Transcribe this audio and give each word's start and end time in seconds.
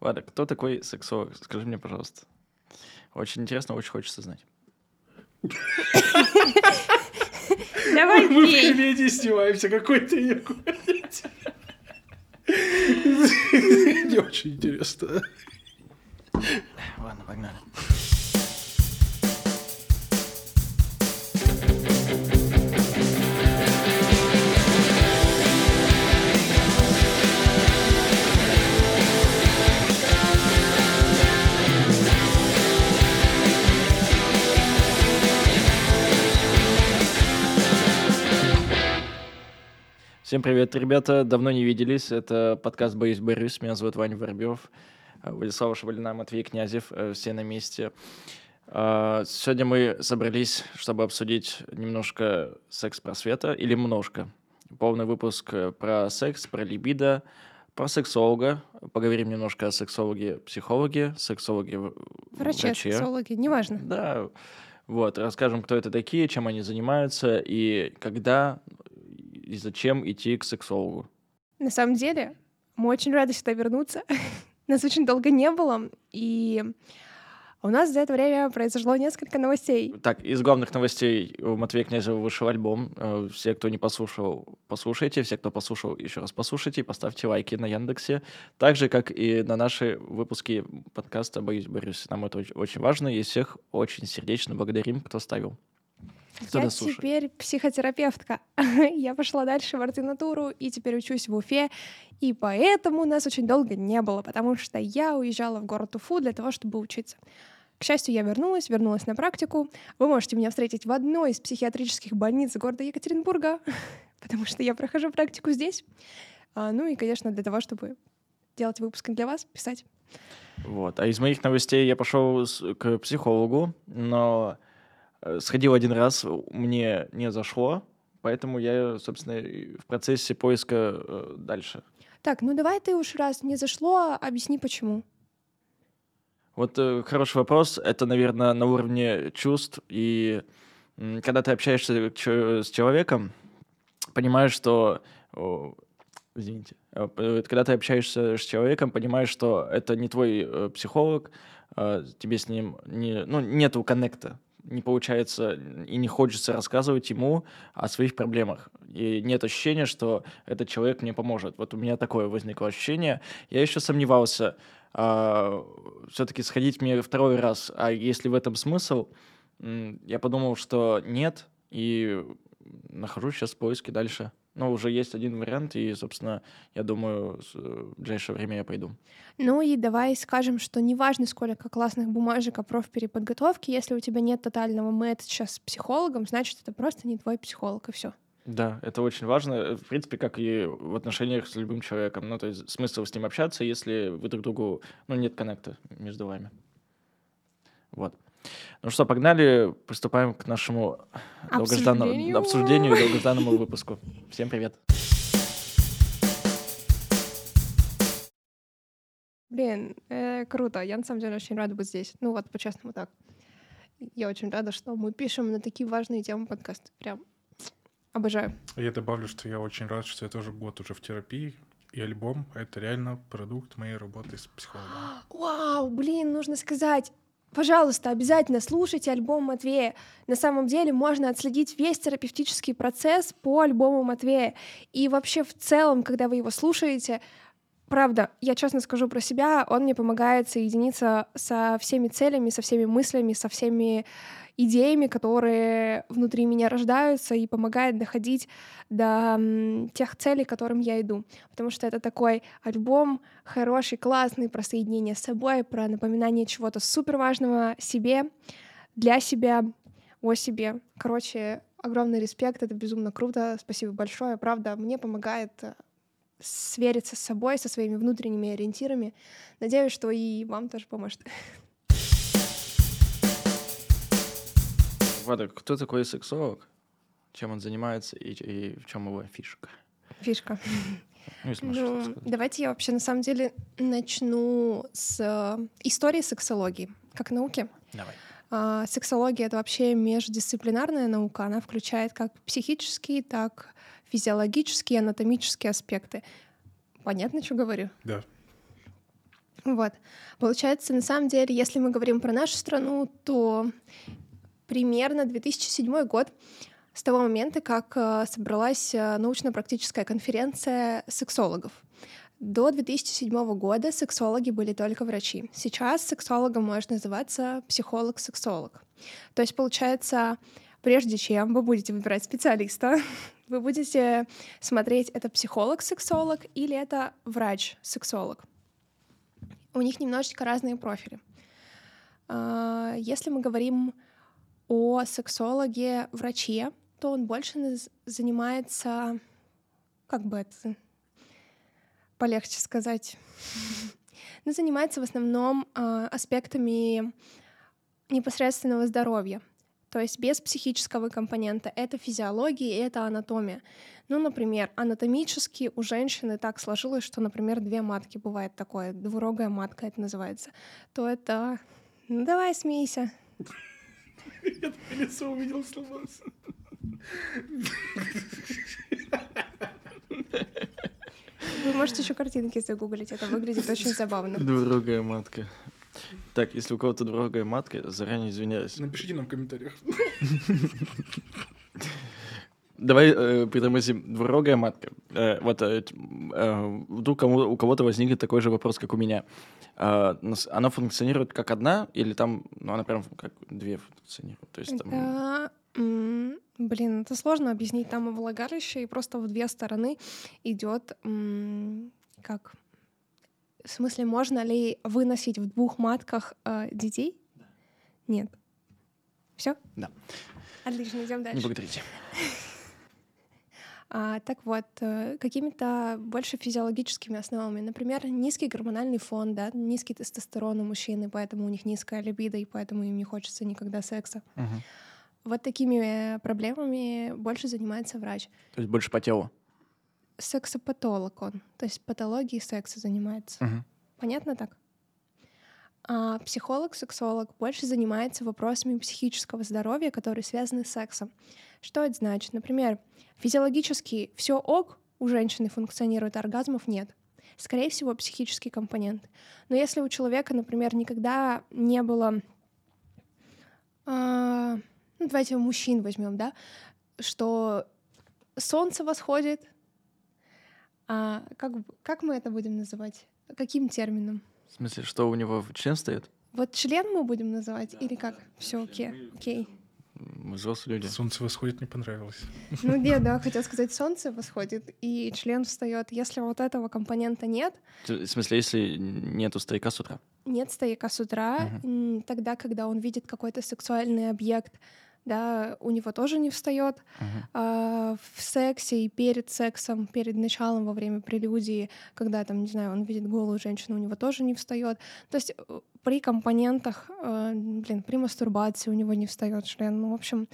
Ладно, 0.00 0.22
кто 0.22 0.46
такой 0.46 0.82
сексолог? 0.82 1.36
Скажи 1.36 1.66
мне, 1.66 1.78
пожалуйста. 1.78 2.26
Очень 3.14 3.42
интересно, 3.42 3.74
очень 3.74 3.90
хочется 3.90 4.22
знать. 4.22 4.44
Давай 7.94 8.28
Мы 8.28 8.46
в 8.46 8.50
комедии 8.50 9.08
снимаемся, 9.08 9.68
какой 9.68 10.00
ты 10.00 10.22
не 10.22 10.34
Не 14.06 14.18
очень 14.18 14.54
интересно. 14.54 15.22
Ладно, 16.98 17.24
погнали. 17.26 17.56
Всем 40.26 40.42
привет, 40.42 40.74
ребята. 40.74 41.22
Давно 41.22 41.52
не 41.52 41.62
виделись. 41.62 42.10
Это 42.10 42.58
подкаст 42.60 42.96
«Боюсь, 42.96 43.20
борюсь». 43.20 43.62
Меня 43.62 43.76
зовут 43.76 43.94
Ваня 43.94 44.16
Воробьев. 44.16 44.72
э, 45.22 45.30
Владислава 45.30 45.76
Шабалина, 45.76 46.14
Матвей 46.14 46.42
Князев. 46.42 46.86
э, 46.90 47.12
Все 47.12 47.32
на 47.32 47.44
месте. 47.44 47.92
А, 48.66 49.22
Сегодня 49.24 49.64
мы 49.64 49.98
собрались, 50.00 50.64
чтобы 50.74 51.04
обсудить 51.04 51.58
немножко 51.70 52.58
секс-просвета, 52.68 53.52
или 53.52 53.74
немножко. 53.74 54.28
Полный 54.80 55.04
выпуск 55.04 55.54
э, 55.54 55.70
про 55.70 56.10
секс, 56.10 56.48
про 56.48 56.64
либидо, 56.64 57.22
про 57.76 57.86
сексолога. 57.86 58.64
Поговорим 58.92 59.28
немножко 59.28 59.68
о 59.68 59.70
сексологе, 59.70 60.40
психологе, 60.40 61.14
сексологе, 61.18 61.78
неважно. 63.36 63.78
Да, 63.80 64.28
вот, 64.88 65.18
расскажем, 65.18 65.62
кто 65.62 65.76
это 65.76 65.92
такие, 65.92 66.26
чем 66.26 66.48
они 66.48 66.62
занимаются 66.62 67.38
и 67.38 67.92
когда 68.00 68.60
и 69.46 69.56
зачем 69.56 70.08
идти 70.08 70.36
к 70.36 70.44
сексологу. 70.44 71.08
На 71.58 71.70
самом 71.70 71.94
деле, 71.94 72.34
мы 72.76 72.88
очень 72.90 73.12
рады 73.12 73.32
сюда 73.32 73.52
вернуться. 73.52 74.02
Нас 74.66 74.84
очень 74.84 75.06
долго 75.06 75.30
не 75.30 75.50
было, 75.50 75.88
и 76.12 76.64
у 77.62 77.68
нас 77.68 77.92
за 77.92 78.00
это 78.00 78.12
время 78.12 78.50
произошло 78.50 78.94
несколько 78.96 79.38
новостей. 79.38 79.92
Так, 80.02 80.22
из 80.24 80.42
главных 80.42 80.72
новостей 80.74 81.34
у 81.40 81.56
Матвея 81.56 81.84
Князева 81.84 82.16
вышел 82.16 82.48
альбом. 82.48 82.92
Э, 82.96 83.28
Все, 83.32 83.54
кто 83.54 83.68
не 83.68 83.78
послушал, 83.78 84.58
послушайте. 84.68 85.22
Все, 85.22 85.36
кто 85.36 85.50
послушал, 85.50 85.96
еще 85.96 86.20
раз 86.20 86.32
послушайте. 86.32 86.84
Поставьте 86.84 87.26
лайки 87.28 87.54
на 87.54 87.66
Яндексе. 87.66 88.22
Так 88.58 88.76
же, 88.76 88.88
как 88.88 89.10
и 89.10 89.42
на 89.42 89.56
наши 89.56 89.98
выпуски 90.00 90.64
подкаста 90.94 91.40
«Боюсь, 91.42 91.66
борюсь». 91.66 92.06
Нам 92.10 92.24
это 92.24 92.40
оч- 92.40 92.52
очень 92.54 92.80
важно, 92.80 93.08
и 93.08 93.22
всех 93.22 93.56
очень 93.72 94.06
сердечно 94.06 94.54
благодарим, 94.54 95.00
кто 95.00 95.18
ставил. 95.18 95.56
Кто 96.48 96.60
Я 96.60 96.68
теперь 96.68 97.28
психотерапевтка. 97.30 98.40
Я 98.94 99.14
пошла 99.14 99.44
дальше 99.44 99.78
в 99.78 99.82
ординатуру 99.82 100.50
и 100.50 100.70
теперь 100.70 100.96
учусь 100.96 101.28
в 101.28 101.34
Уфе. 101.34 101.70
И 102.20 102.32
поэтому 102.32 103.04
нас 103.04 103.26
очень 103.26 103.46
долго 103.46 103.76
не 103.76 104.00
было, 104.02 104.22
потому 104.22 104.56
что 104.56 104.78
я 104.78 105.16
уезжала 105.16 105.60
в 105.60 105.66
город 105.66 105.96
Уфу 105.96 106.20
для 106.20 106.32
того, 106.32 106.50
чтобы 106.50 106.78
учиться. 106.78 107.16
К 107.78 107.84
счастью, 107.84 108.14
я 108.14 108.22
вернулась, 108.22 108.70
вернулась 108.70 109.06
на 109.06 109.14
практику. 109.14 109.68
Вы 109.98 110.08
можете 110.08 110.36
меня 110.36 110.48
встретить 110.48 110.86
в 110.86 110.92
одной 110.92 111.32
из 111.32 111.40
психиатрических 111.40 112.12
больниц 112.12 112.56
города 112.56 112.84
Екатеринбурга, 112.84 113.60
потому 114.20 114.46
что 114.46 114.62
я 114.62 114.74
прохожу 114.74 115.10
практику 115.10 115.50
здесь. 115.50 115.84
А, 116.54 116.72
Ну 116.72 116.86
и, 116.86 116.96
конечно, 116.96 117.30
для 117.30 117.42
того, 117.42 117.60
чтобы 117.60 117.96
делать 118.56 118.80
выпуски 118.80 119.10
для 119.10 119.26
вас, 119.26 119.44
писать. 119.44 119.84
Вот. 120.64 120.98
А 121.00 121.06
из 121.06 121.20
моих 121.20 121.42
новостей 121.44 121.86
я 121.86 121.96
пошел 121.96 122.46
к 122.78 122.98
психологу, 122.98 123.74
но 123.86 124.56
сходил 125.40 125.74
один 125.74 125.92
раз, 125.92 126.24
мне 126.50 127.08
не 127.12 127.30
зашло, 127.30 127.82
поэтому 128.22 128.58
я, 128.58 128.98
собственно, 128.98 129.40
в 129.78 129.86
процессе 129.86 130.34
поиска 130.34 130.74
э, 130.74 131.34
дальше. 131.38 131.82
Так, 132.22 132.42
ну 132.42 132.54
давай 132.54 132.80
ты 132.80 132.96
уж 132.96 133.14
раз 133.14 133.42
не 133.42 133.56
зашло, 133.56 134.16
объясни 134.20 134.58
почему. 134.58 135.04
Вот 136.56 136.78
э, 136.78 137.02
хороший 137.06 137.36
вопрос. 137.36 137.78
Это, 137.78 138.06
наверное, 138.06 138.52
на 138.54 138.66
уровне 138.66 139.30
чувств. 139.32 139.80
И 139.88 140.42
м, 140.96 141.20
когда 141.20 141.42
ты 141.42 141.52
общаешься 141.52 141.92
с 142.62 142.70
человеком, 142.70 143.32
понимаешь, 144.14 144.52
что... 144.52 145.02
о, 145.34 145.74
извините. 146.34 146.74
Э, 146.92 147.42
Когда 147.46 147.64
ты 147.64 147.72
общаешься 147.72 148.36
с 148.36 148.40
человеком, 148.40 148.90
понимаешь, 148.90 149.28
что 149.28 149.68
это 149.70 149.96
не 149.96 150.08
твой 150.08 150.46
э, 150.48 150.70
психолог, 150.74 151.30
э, 151.76 152.04
тебе 152.18 152.38
с 152.38 152.48
ним 152.48 152.78
не, 152.86 153.24
ну, 153.26 153.40
нету 153.40 153.84
коннекта. 153.84 154.38
Не 154.68 154.82
получается 154.82 155.52
и 155.86 155.96
не 155.96 156.08
хочется 156.08 156.52
рассказывать 156.52 157.08
ему 157.10 157.44
о 157.72 157.86
своих 157.86 158.16
проблемах. 158.16 158.68
И 158.92 159.22
нет 159.22 159.44
ощущения, 159.44 159.86
что 159.86 160.24
этот 160.44 160.68
человек 160.68 161.02
мне 161.02 161.12
поможет. 161.12 161.56
Вот 161.56 161.72
у 161.72 161.76
меня 161.76 161.96
такое 161.96 162.26
возникло 162.26 162.66
ощущение. 162.66 163.20
Я 163.48 163.62
еще 163.62 163.78
сомневался, 163.78 164.56
все-таки 164.92 166.42
сходить 166.42 166.82
мне 166.82 167.00
второй 167.00 167.36
раз. 167.36 167.70
А 167.76 167.92
если 167.92 168.28
в 168.28 168.34
этом 168.34 168.56
смысл, 168.56 169.08
я 169.60 170.18
подумал, 170.18 170.56
что 170.56 171.00
нет, 171.04 171.46
и 171.70 172.24
нахожусь 172.88 173.36
сейчас 173.36 173.52
в 173.52 173.58
поиске 173.58 173.92
дальше. 173.92 174.32
Но 174.56 174.72
уже 174.72 174.90
есть 174.90 175.14
один 175.14 175.38
вариант, 175.38 175.76
и, 175.76 175.94
собственно, 175.94 176.42
я 176.74 176.82
думаю, 176.82 177.40
с- 177.42 177.54
в 177.54 177.94
ближайшее 178.00 178.34
время 178.36 178.56
я 178.56 178.64
пойду. 178.64 178.90
Ну 179.38 179.60
и 179.60 179.76
давай 179.76 180.16
скажем, 180.16 180.58
что 180.58 180.80
неважно, 180.80 181.26
сколько 181.26 181.68
классных 181.68 182.08
бумажек 182.08 182.58
о 182.58 182.62
профпереподготовке, 182.62 183.72
если 183.72 183.94
у 183.94 184.00
тебя 184.00 184.20
нет 184.20 184.42
тотального 184.42 184.90
мэтча 184.90 185.44
с 185.46 185.58
психологом, 185.58 186.26
значит, 186.26 186.58
это 186.62 186.72
просто 186.72 187.06
не 187.06 187.18
твой 187.18 187.36
психолог, 187.38 187.88
и 187.88 187.92
все. 187.92 188.14
Да, 188.46 188.78
это 188.82 189.02
очень 189.02 189.26
важно, 189.26 189.54
э, 189.54 189.76
в 189.76 189.86
принципе, 189.86 190.16
как 190.16 190.38
и 190.38 190.64
в 190.66 190.94
отношениях 190.96 191.46
с 191.46 191.54
любым 191.56 191.80
человеком. 191.80 192.28
Ну, 192.28 192.38
то 192.38 192.46
есть 192.46 192.70
смысл 192.70 193.04
с 193.04 193.14
ним 193.14 193.24
общаться, 193.26 193.62
если 193.64 194.08
вы 194.08 194.28
друг 194.28 194.42
другу, 194.42 194.80
ну, 195.08 195.16
нет 195.16 195.34
коннекта 195.34 195.76
между 195.90 196.26
вами. 196.26 196.50
Вот. 197.90 198.14
Ну 198.82 198.90
что, 198.90 199.06
погнали, 199.06 199.74
приступаем 199.86 200.34
к 200.34 200.46
нашему 200.46 200.98
долгожданному 201.50 202.10
Обсуждению. 202.10 202.38
обсуждению 202.38 202.94
и 202.94 203.00
долгожданному 203.00 203.56
выпуску. 203.56 203.98
Всем 204.30 204.48
привет. 204.48 204.78
Блин, 209.50 209.96
э, 210.08 210.44
круто. 210.46 210.82
Я 210.82 210.96
на 210.96 211.04
самом 211.04 211.20
деле 211.20 211.36
очень 211.36 211.56
рада 211.56 211.74
быть 211.74 211.88
здесь. 211.88 212.14
Ну 212.20 212.32
вот, 212.32 212.50
по-честному 212.50 212.92
так. 212.92 213.10
Я 214.14 214.28
очень 214.28 214.50
рада, 214.50 214.72
что 214.72 214.94
мы 214.96 215.12
пишем 215.12 215.50
на 215.50 215.60
такие 215.60 215.88
важные 215.88 216.22
темы 216.22 216.46
подкаст. 216.46 216.92
Прям 216.98 217.24
обожаю. 218.12 218.52
Я 218.76 218.92
добавлю, 218.92 219.28
что 219.28 219.48
я 219.48 219.58
очень 219.58 219.86
рад, 219.86 220.04
что 220.04 220.26
я 220.26 220.30
тоже 220.30 220.52
год 220.52 220.80
уже 220.80 220.92
в 220.94 221.00
терапии, 221.00 221.54
и 221.92 222.00
альбом— 222.00 222.46
это 222.54 222.80
реально 222.80 223.18
продукт 223.30 223.78
моей 223.78 223.96
работы 223.96 224.36
с 224.36 224.46
психологом. 224.46 224.92
Вау, 225.30 225.88
блин, 225.90 226.32
нужно 226.32 226.56
сказать. 226.56 227.12
Пожалуйста, 227.56 228.10
обязательно 228.10 228.60
слушайте 228.60 229.10
альбом 229.10 229.44
Матвея. 229.44 229.94
На 230.26 230.36
самом 230.36 230.66
деле 230.66 230.92
можно 230.92 231.30
отследить 231.30 231.78
весь 231.78 231.98
терапевтический 231.98 232.74
процесс 232.74 233.32
по 233.32 233.60
альбому 233.60 234.04
Матвея. 234.04 234.52
И 234.92 235.08
вообще 235.08 235.42
в 235.42 235.54
целом, 235.54 236.02
когда 236.02 236.28
вы 236.28 236.36
его 236.36 236.50
слушаете, 236.50 237.22
правда, 237.88 238.30
я 238.40 238.54
честно 238.54 238.80
скажу 238.80 239.08
про 239.08 239.20
себя, 239.20 239.64
он 239.68 239.82
мне 239.82 239.94
помогает 239.94 240.48
соединиться 240.48 241.28
со 241.34 241.78
всеми 241.80 242.08
целями, 242.08 242.50
со 242.50 242.62
всеми 242.62 242.84
мыслями, 242.84 243.32
со 243.32 243.48
всеми 243.48 244.04
идеями, 244.56 245.06
которые 245.06 246.04
внутри 246.08 246.46
меня 246.46 246.68
рождаются, 246.68 247.34
и 247.34 247.46
помогает 247.46 247.98
доходить 247.98 248.48
до 248.88 249.38
тех 249.92 250.16
целей, 250.16 250.44
к 250.44 250.48
которым 250.48 250.80
я 250.80 251.00
иду. 251.00 251.24
Потому 251.50 251.70
что 251.70 251.86
это 251.86 252.00
такой 252.00 252.42
альбом 252.62 253.20
хороший, 253.44 253.98
классный, 253.98 254.48
про 254.48 254.62
соединение 254.62 255.14
с 255.14 255.20
собой, 255.20 255.62
про 255.62 255.88
напоминание 255.88 256.46
чего-то 256.46 256.80
супер 256.80 257.16
важного 257.16 257.74
себе, 257.78 258.24
для 258.94 259.20
себя, 259.20 259.62
о 260.22 260.34
себе. 260.34 260.80
Короче, 260.98 261.62
огромный 261.82 262.20
респект, 262.20 262.62
это 262.62 262.74
безумно 262.74 263.12
круто, 263.12 263.56
спасибо 263.60 263.92
большое, 263.92 264.36
правда, 264.36 264.74
мне 264.76 264.98
помогает 264.98 265.52
э, 265.62 265.74
свериться 266.40 267.16
с 267.16 267.18
собой, 267.18 267.58
со 267.58 267.68
своими 267.68 267.96
внутренними 267.96 268.50
ориентирами. 268.50 269.14
Надеюсь, 269.60 269.92
что 269.92 270.10
и 270.10 270.44
вам 270.44 270.68
тоже 270.68 270.86
поможет. 270.86 271.20
Влада, 275.24 275.48
кто 275.48 275.76
такой 275.76 276.04
сексолог? 276.04 276.68
Чем 277.32 277.50
он 277.50 277.60
занимается 277.60 278.16
и, 278.16 278.32
и 278.32 278.78
в 278.78 278.86
чем 278.86 279.06
его 279.08 279.24
фишка? 279.24 279.68
Фишка. 280.20 280.58
Ну, 281.44 281.52
Ну, 281.62 282.14
давайте 282.24 282.62
я 282.62 282.68
вообще 282.68 282.92
на 282.92 283.00
самом 283.00 283.22
деле 283.22 283.52
начну 283.78 284.84
с 284.92 285.18
э, 285.20 285.66
истории 285.82 286.20
сексологии 286.20 286.88
как 287.14 287.30
науки. 287.32 287.68
Давай. 287.92 288.14
А, 288.50 288.86
Сексология— 288.86 289.46
это 289.48 289.56
вообще 289.56 289.94
междисциплинарная 289.94 291.08
наука. 291.08 291.44
Она 291.44 291.60
включает 291.60 292.12
как 292.12 292.32
психические, 292.42 293.22
так 293.22 293.74
физиологические, 294.10 295.00
анатомические 295.00 295.70
аспекты. 295.70 296.22
Понятно, 297.04 297.42
что 297.42 297.54
говорю? 297.54 297.90
Да. 298.04 298.22
Вот. 299.64 299.92
Получается, 300.38 300.92
на 300.92 301.02
самом 301.02 301.28
деле, 301.28 301.54
если 301.54 301.78
мы 301.78 301.90
говорим 301.90 302.20
про 302.20 302.32
нашу 302.32 302.56
страну, 302.56 303.10
то 303.24 303.70
примерно 304.66 305.24
2007 305.24 306.04
год 306.04 306.28
с 306.94 307.02
того 307.02 307.18
момента, 307.18 307.60
как 307.60 307.92
э, 307.96 308.24
собралась 308.30 308.94
э, 308.94 309.18
научно-практическая 309.18 310.04
конференция 310.04 311.04
сексологов. 311.08 311.72
До 312.40 312.70
2007 312.70 313.58
года 313.58 313.92
сексологи 313.92 314.50
были 314.50 314.72
только 314.72 315.04
врачи. 315.04 315.50
Сейчас 315.52 316.02
сексологом 316.02 316.64
может 316.64 316.90
называться 316.90 317.62
психолог-сексолог. 317.68 318.84
То 319.34 319.42
есть, 319.42 319.54
получается, 319.56 320.38
прежде 320.86 321.16
чем 321.16 321.52
вы 321.52 321.62
будете 321.62 321.92
выбирать 321.92 322.22
специалиста, 322.22 323.00
вы 323.48 323.60
будете 323.60 324.24
смотреть, 324.60 325.08
это 325.08 325.28
психолог-сексолог 325.28 326.46
или 326.54 326.80
это 326.80 327.12
врач-сексолог. 327.24 328.44
У 329.74 329.80
них 329.82 329.98
немножечко 329.98 330.44
разные 330.44 330.76
профили. 330.76 331.18
А, 332.28 332.94
если 332.98 333.30
мы 333.30 333.40
говорим 333.40 333.94
о 334.68 335.04
сексологе-враче, 335.04 336.70
то 337.00 337.10
он 337.10 337.26
больше 337.26 337.78
занимается, 338.04 339.18
как 340.06 340.24
бы 340.24 340.38
это 340.38 340.76
полегче 342.16 342.60
сказать, 342.60 343.16
но 344.44 344.52
занимается 344.52 345.00
в 345.00 345.02
основном 345.02 345.66
э, 345.74 346.08
аспектами 346.12 347.12
непосредственного 348.08 348.86
здоровья. 348.86 349.42
То 349.96 350.02
есть 350.02 350.18
без 350.18 350.42
психического 350.42 351.08
компонента. 351.08 351.72
Это 351.74 351.96
физиология 351.96 352.76
и 352.76 352.80
это 352.82 353.06
анатомия. 353.06 353.62
Ну, 354.10 354.18
например, 354.18 354.68
анатомически 354.76 355.70
у 355.74 355.82
женщины 355.82 356.36
так 356.36 356.60
сложилось, 356.60 357.02
что, 357.02 357.22
например, 357.22 357.60
две 357.60 357.80
матки 357.80 358.18
бывает 358.18 358.54
такое, 358.54 358.92
двурогая 358.92 359.48
матка 359.48 359.86
это 359.86 359.98
называется. 359.98 360.50
То 360.92 361.08
это... 361.08 361.58
Ну, 362.08 362.26
давай, 362.26 362.54
смейся. 362.54 363.10
Я 364.42 364.70
лицо 364.98 365.30
увидел, 365.30 365.64
сломался. 365.64 366.24
Вы 371.64 371.72
можете 371.72 372.02
еще 372.02 372.12
картинки 372.12 372.58
загуглить, 372.60 373.12
это 373.12 373.24
выглядит 373.28 373.70
очень 373.70 373.94
забавно. 373.94 374.38
Двурогая 374.38 375.00
матка. 375.00 375.48
Так, 376.34 376.54
если 376.54 376.74
у 376.74 376.78
кого-то 376.78 377.04
другая 377.04 377.44
матка, 377.44 377.90
заранее 377.90 378.30
извиняюсь. 378.30 378.78
Напишите 378.78 379.14
нам 379.14 379.26
в 379.26 379.28
комментариях. 379.28 379.72
Давай 382.78 383.10
э, 383.10 383.46
притормозим. 383.46 384.14
Двурогая 384.14 384.56
матка. 384.56 384.90
Э, 385.10 385.40
вот 385.40 385.62
э, 385.62 385.82
э, 385.82 386.84
вдруг 386.88 387.18
кому, 387.18 387.38
у 387.50 387.56
кого-то 387.56 387.84
возникнет 387.84 388.20
такой 388.20 388.40
же 388.40 388.50
вопрос, 388.50 388.78
как 388.78 388.92
у 388.92 388.96
меня. 388.96 389.24
Э, 389.76 390.14
она 390.50 390.68
функционирует 390.70 391.32
как 391.32 391.50
одна 391.50 391.88
или 391.94 392.12
там, 392.12 392.44
ну, 392.60 392.74
она 392.74 392.84
прям 392.84 393.02
как 393.16 393.32
две 393.48 393.78
функционирует? 393.78 394.50
То 394.52 394.60
есть 394.60 394.78
там... 394.78 394.90
Да, 394.90 395.50
блин, 396.58 397.00
это 397.00 397.14
сложно 397.14 397.50
объяснить. 397.50 397.88
Там 397.88 398.14
влагалище, 398.14 398.82
и 398.82 398.86
просто 398.86 399.18
в 399.18 399.26
две 399.26 399.48
стороны 399.48 399.96
идет 400.44 400.96
как 402.22 402.54
в 403.66 403.70
смысле, 403.70 404.04
можно 404.04 404.44
ли 404.44 404.78
выносить 404.84 405.38
в 405.38 405.46
двух 405.46 405.78
матках 405.78 406.34
э, 406.44 406.68
детей? 406.70 407.16
Да. 407.34 407.44
Нет. 408.06 408.30
Все? 409.36 409.56
Да. 409.74 409.90
Отлично, 410.64 411.04
идем 411.04 411.22
дальше. 411.22 411.38
Не 411.38 411.42
благодарите. 411.42 411.82
А, 413.88 414.18
так 414.18 414.38
вот, 414.44 414.66
э, 414.80 415.16
какими-то 415.20 415.96
больше 416.00 416.36
физиологическими 416.36 417.18
основами. 417.18 417.60
Например, 417.60 418.04
низкий 418.04 418.48
гормональный 418.48 418.98
фон, 418.98 419.36
да, 419.36 419.50
низкий 419.54 419.94
тестостерон 419.94 420.58
у 420.58 420.64
мужчины, 420.64 421.08
поэтому 421.08 421.46
у 421.46 421.48
них 421.48 421.64
низкая 421.64 422.02
либидо, 422.02 422.36
и 422.36 422.44
поэтому 422.44 422.82
им 422.82 422.96
не 422.96 423.04
хочется 423.04 423.44
никогда 423.44 423.82
секса. 423.82 424.22
Угу. 424.34 424.62
Вот 425.22 425.42
такими 425.42 426.18
проблемами 426.18 427.12
больше 427.16 427.46
занимается 427.46 427.98
врач. 427.98 428.28
То 428.54 428.60
есть 428.60 428.68
больше 428.68 428.90
по 428.90 429.00
телу? 429.00 429.30
Сексопатолог 430.18 431.20
он, 431.22 431.42
то 431.56 431.64
есть 431.66 431.80
патологией 431.82 432.40
секса 432.40 432.80
занимается. 432.80 433.44
Угу. 433.44 433.64
Понятно 433.98 434.36
так? 434.36 434.56
А 435.88 436.18
психолог-сексолог 436.18 437.30
больше 437.38 437.66
занимается 437.66 438.24
вопросами 438.24 438.78
психического 438.78 439.44
здоровья, 439.44 439.90
которые 439.90 440.24
связаны 440.24 440.64
с 440.64 440.70
сексом. 440.70 441.12
Что 441.60 441.84
это 441.84 441.94
значит? 441.94 442.32
Например, 442.32 442.78
физиологически 443.18 444.10
все 444.16 444.36
ок, 444.38 444.78
у 444.98 445.08
женщины 445.08 445.48
функционирует, 445.48 446.16
оргазмов 446.16 446.66
нет. 446.66 446.94
Скорее 447.36 447.70
всего, 447.70 447.94
психический 447.94 448.50
компонент. 448.50 449.08
Но 449.48 449.56
если 449.56 449.80
у 449.80 449.88
человека, 449.88 450.34
например, 450.34 450.74
никогда 450.74 451.44
не 451.50 451.82
было... 451.82 452.20
А, 453.84 454.56
ну, 454.98 455.06
давайте 455.06 455.36
мужчин 455.36 455.82
возьмем, 455.82 456.16
да, 456.16 456.32
что 456.98 457.68
солнце 458.36 458.82
восходит, 458.82 459.48
а 460.88 461.22
как, 461.36 461.52
как 461.82 462.02
мы 462.02 462.14
это 462.14 462.30
будем 462.30 462.56
называть? 462.56 463.06
Каким 463.36 463.68
термином? 463.68 464.22
В 464.48 464.52
смысле, 464.54 464.84
что 464.84 465.08
у 465.08 465.14
него 465.14 465.44
член 465.54 465.76
стоит? 465.76 466.08
Вот 466.32 466.52
член 466.52 466.86
мы 466.92 467.02
будем 467.02 467.30
называть 467.30 467.72
да, 467.72 467.78
или 467.78 467.94
как? 467.94 468.14
Да, 468.16 468.24
Все, 468.38 468.62
окей, 468.62 469.10
окей. 469.14 469.48
Мы 469.98 470.36
взрослые 470.36 470.76
люди. 470.78 470.88
Солнце 470.88 471.22
восходит 471.22 471.60
не 471.60 471.66
понравилось. 471.66 472.20
Ну 472.62 472.76
нет, 472.76 473.02
да, 473.02 473.18
хотел 473.24 473.42
сказать, 473.42 473.72
солнце 473.72 474.12
восходит, 474.12 474.74
и 474.82 475.10
член 475.14 475.44
встает. 475.44 475.90
Если 475.90 476.20
вот 476.20 476.40
этого 476.40 476.68
компонента 476.68 477.26
нет... 477.26 477.54
В 477.88 478.06
смысле, 478.06 478.36
если 478.36 478.76
нету 478.76 479.38
стояка 479.38 479.70
с 479.70 479.80
утра? 479.80 479.98
Нет 480.26 480.50
стояка 480.50 480.88
с 480.90 481.00
утра, 481.00 481.48
угу. 481.62 482.02
тогда, 482.06 482.36
когда 482.36 482.68
он 482.68 482.80
видит 482.80 483.06
какой-то 483.06 483.40
сексуальный 483.40 484.10
объект, 484.10 484.52
да, 485.06 485.56
у 485.60 485.70
него 485.70 485.92
тоже 485.92 486.18
не 486.18 486.30
встает. 486.30 486.76
Uh-huh. 486.76 487.22
А, 487.32 487.96
в 488.12 488.20
сексе 488.20 488.84
и 488.84 488.88
перед 488.88 489.30
сексом, 489.30 489.86
перед 489.86 490.16
началом, 490.16 490.66
во 490.66 490.72
время 490.72 491.00
прелюдии, 491.00 491.70
когда 491.94 492.24
там, 492.24 492.42
не 492.42 492.48
знаю, 492.48 492.72
он 492.72 492.82
видит 492.82 493.08
голую 493.08 493.38
женщину, 493.38 493.76
у 493.76 493.80
него 493.80 493.94
тоже 493.94 494.24
не 494.24 494.34
встает. 494.34 494.78
То 495.08 495.16
есть 495.16 495.32
э, 495.36 495.60
при 495.82 496.00
компонентах, 496.00 496.90
э, 497.02 497.32
блин, 497.34 497.82
при 497.82 497.96
мастурбации 497.96 498.70
у 498.70 498.74
него 498.74 498.94
не 498.94 499.06
встает 499.06 499.44
член. 499.44 499.80
Ну, 499.80 499.90
в 499.92 499.94
общем, 499.94 500.28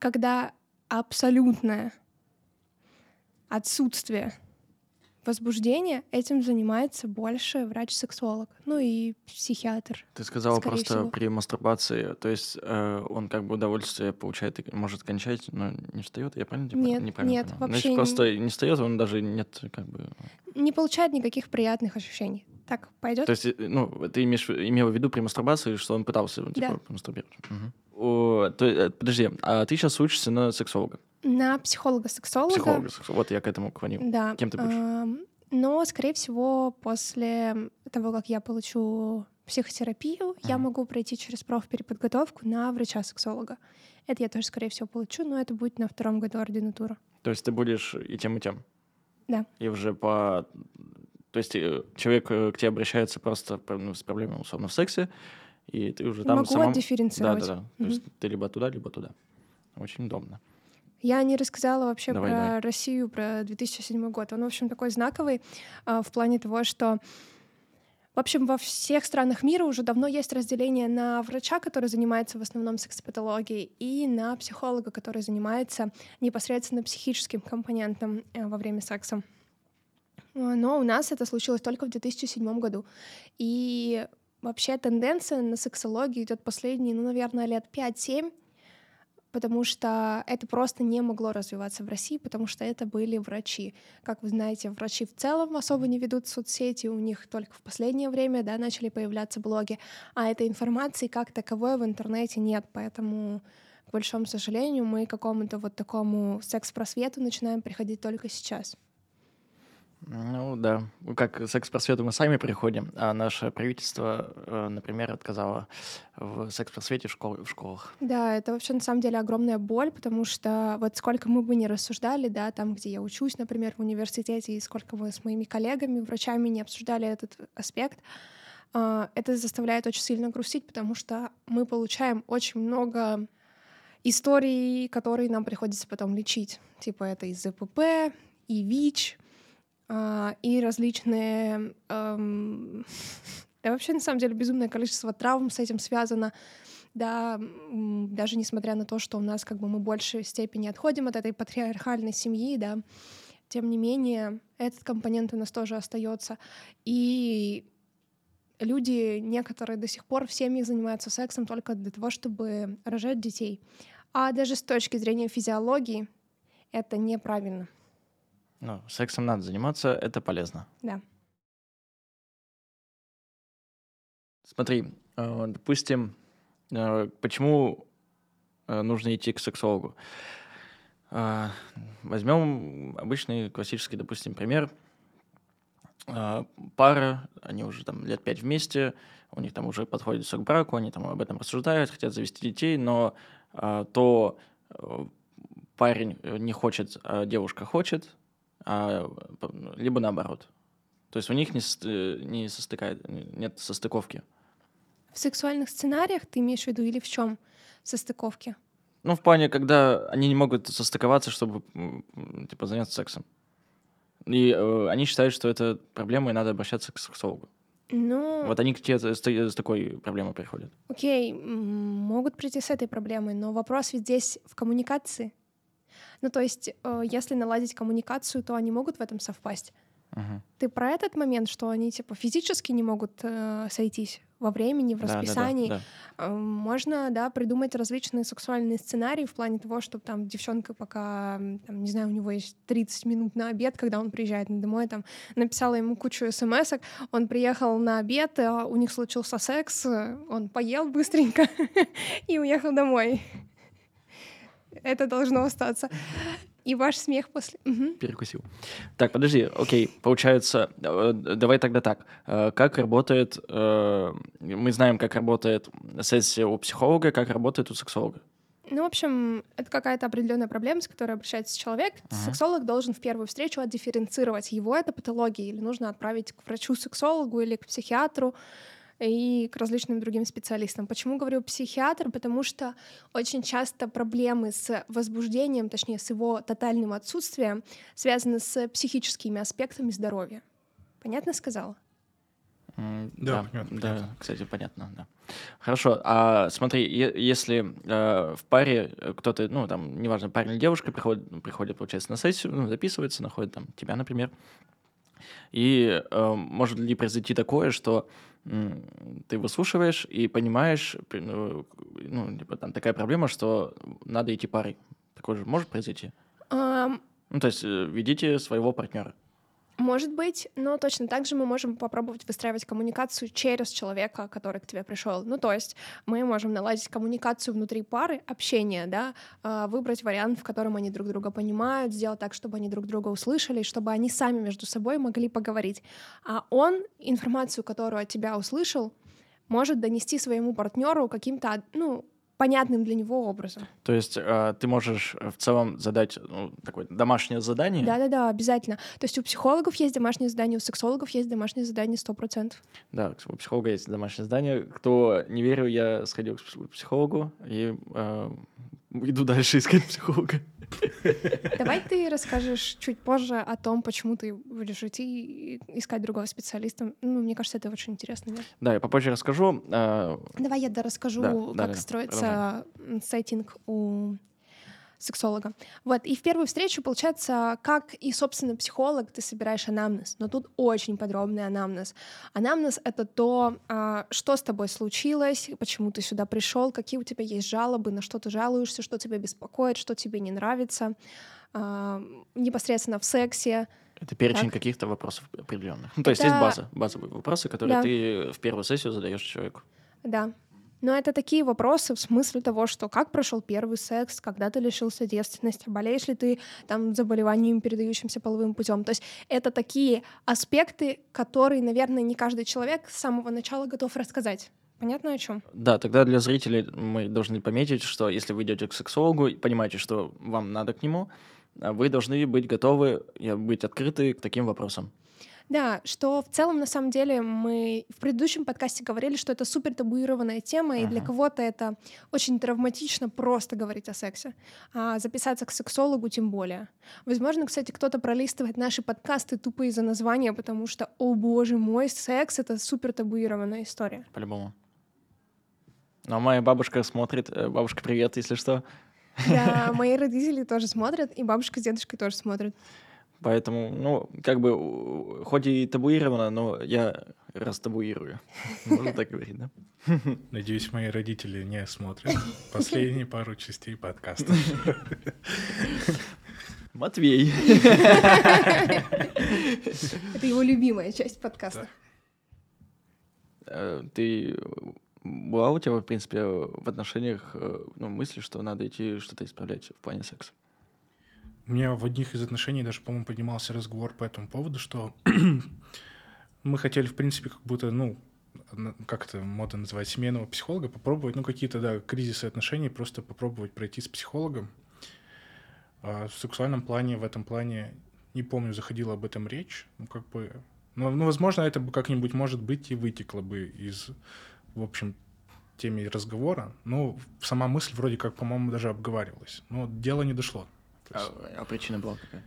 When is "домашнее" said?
346.88-347.42, 349.94-350.30, 351.28-351.66, 353.90-354.24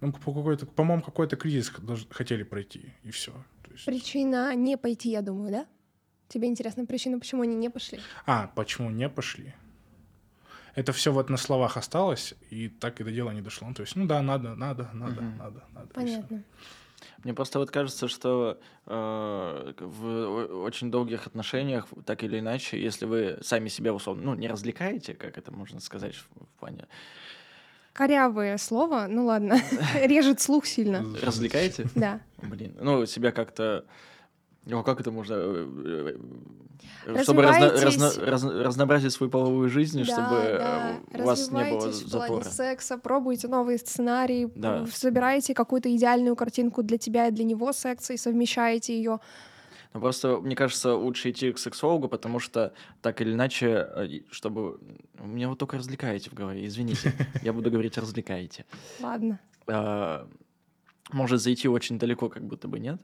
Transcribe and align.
Ну, 0.00 0.12
по 0.12 0.32
какой-то, 0.32 0.66
по-моему, 0.66 1.02
какой-то 1.02 1.36
кризис 1.36 1.70
хотели 2.10 2.42
пройти, 2.42 2.94
и 3.02 3.10
все. 3.10 3.32
Есть... 3.70 3.84
Причина 3.84 4.54
не 4.54 4.78
пойти, 4.78 5.10
я 5.10 5.20
думаю, 5.20 5.50
да? 5.52 5.66
Тебе 6.28 6.48
интересна 6.48 6.86
причина, 6.86 7.18
почему 7.18 7.42
они 7.42 7.54
не 7.54 7.70
пошли? 7.70 8.00
А, 8.24 8.50
почему 8.54 8.90
не 8.90 9.08
пошли? 9.08 9.54
Это 10.74 10.92
все 10.92 11.12
вот 11.12 11.28
на 11.28 11.36
словах 11.36 11.76
осталось, 11.76 12.34
и 12.50 12.68
так 12.68 13.00
и 13.00 13.04
до 13.04 13.10
дела 13.10 13.34
не 13.34 13.42
дошло. 13.42 13.68
Ну, 13.68 13.74
то 13.74 13.82
есть, 13.82 13.96
ну 13.96 14.06
да, 14.06 14.22
надо, 14.22 14.54
надо, 14.54 14.88
надо, 14.94 15.20
угу. 15.20 15.36
надо, 15.38 15.64
надо. 15.74 15.88
Понятно. 15.92 16.44
Мне 17.24 17.34
просто 17.34 17.58
вот 17.58 17.70
кажется, 17.70 18.08
что 18.08 18.60
э, 18.86 19.72
в 19.78 20.62
очень 20.62 20.90
долгих 20.90 21.26
отношениях, 21.26 21.86
так 22.06 22.22
или 22.22 22.38
иначе, 22.38 22.80
если 22.80 23.04
вы 23.04 23.38
сами 23.42 23.68
себя 23.68 23.92
условно, 23.92 24.22
ну, 24.22 24.34
не 24.34 24.48
развлекаете, 24.48 25.14
как 25.14 25.36
это 25.36 25.52
можно 25.52 25.80
сказать 25.80 26.14
в, 26.14 26.26
в 26.44 26.58
плане... 26.58 26.86
Корявое 28.00 28.56
слово, 28.56 29.08
ну 29.10 29.26
ладно, 29.26 29.60
режет 30.02 30.40
слух 30.40 30.64
сильно. 30.64 31.04
Развлекаете? 31.22 31.86
Да. 31.94 32.20
Блин, 32.42 32.74
ну, 32.80 33.04
себя 33.04 33.30
как-то 33.30 33.84
ну, 34.64 34.82
как 34.82 35.00
это 35.00 35.10
можно... 35.10 35.34
Э, 35.36 36.16
э, 37.04 37.22
чтобы 37.22 37.42
разно, 37.42 37.70
разно, 37.72 38.10
разно, 38.24 38.62
разнообразить 38.62 39.12
свою 39.12 39.30
половую 39.30 39.68
жизнь, 39.68 39.98
да, 39.98 40.04
чтобы 40.04 40.58
да. 40.58 41.00
у 41.12 41.26
вас 41.26 41.50
не 41.50 41.64
было 41.70 41.92
запора. 41.92 42.40
в 42.40 42.46
секса, 42.46 42.96
пробуйте 42.96 43.48
новые 43.48 43.76
сценарии, 43.76 44.50
да. 44.54 44.86
собираете 44.86 45.52
какую-то 45.52 45.94
идеальную 45.94 46.36
картинку 46.36 46.82
для 46.82 46.96
тебя 46.96 47.28
и 47.28 47.30
для 47.30 47.44
него 47.44 47.70
секса 47.74 48.14
и 48.14 48.16
совмещаете 48.16 48.96
ее. 48.96 49.20
Ну, 49.92 50.00
просто, 50.00 50.38
мне 50.40 50.54
кажется, 50.54 50.94
лучше 50.94 51.30
идти 51.30 51.52
к 51.52 51.58
сексологу, 51.58 52.08
потому 52.08 52.38
что 52.38 52.72
так 53.02 53.20
или 53.20 53.32
иначе, 53.32 53.66
э, 53.66 54.08
чтобы... 54.30 54.78
Меня 55.18 55.48
вот 55.48 55.58
только 55.58 55.78
развлекаете 55.78 56.30
в 56.30 56.34
голове, 56.34 56.64
извините. 56.66 57.12
Я 57.42 57.52
буду 57.52 57.70
говорить 57.70 57.98
«развлекаете». 57.98 58.64
Ладно. 59.00 59.40
А, 59.66 60.28
может 61.12 61.40
зайти 61.40 61.68
очень 61.68 61.98
далеко, 61.98 62.28
как 62.28 62.44
будто 62.44 62.68
бы, 62.68 62.78
нет? 62.78 63.00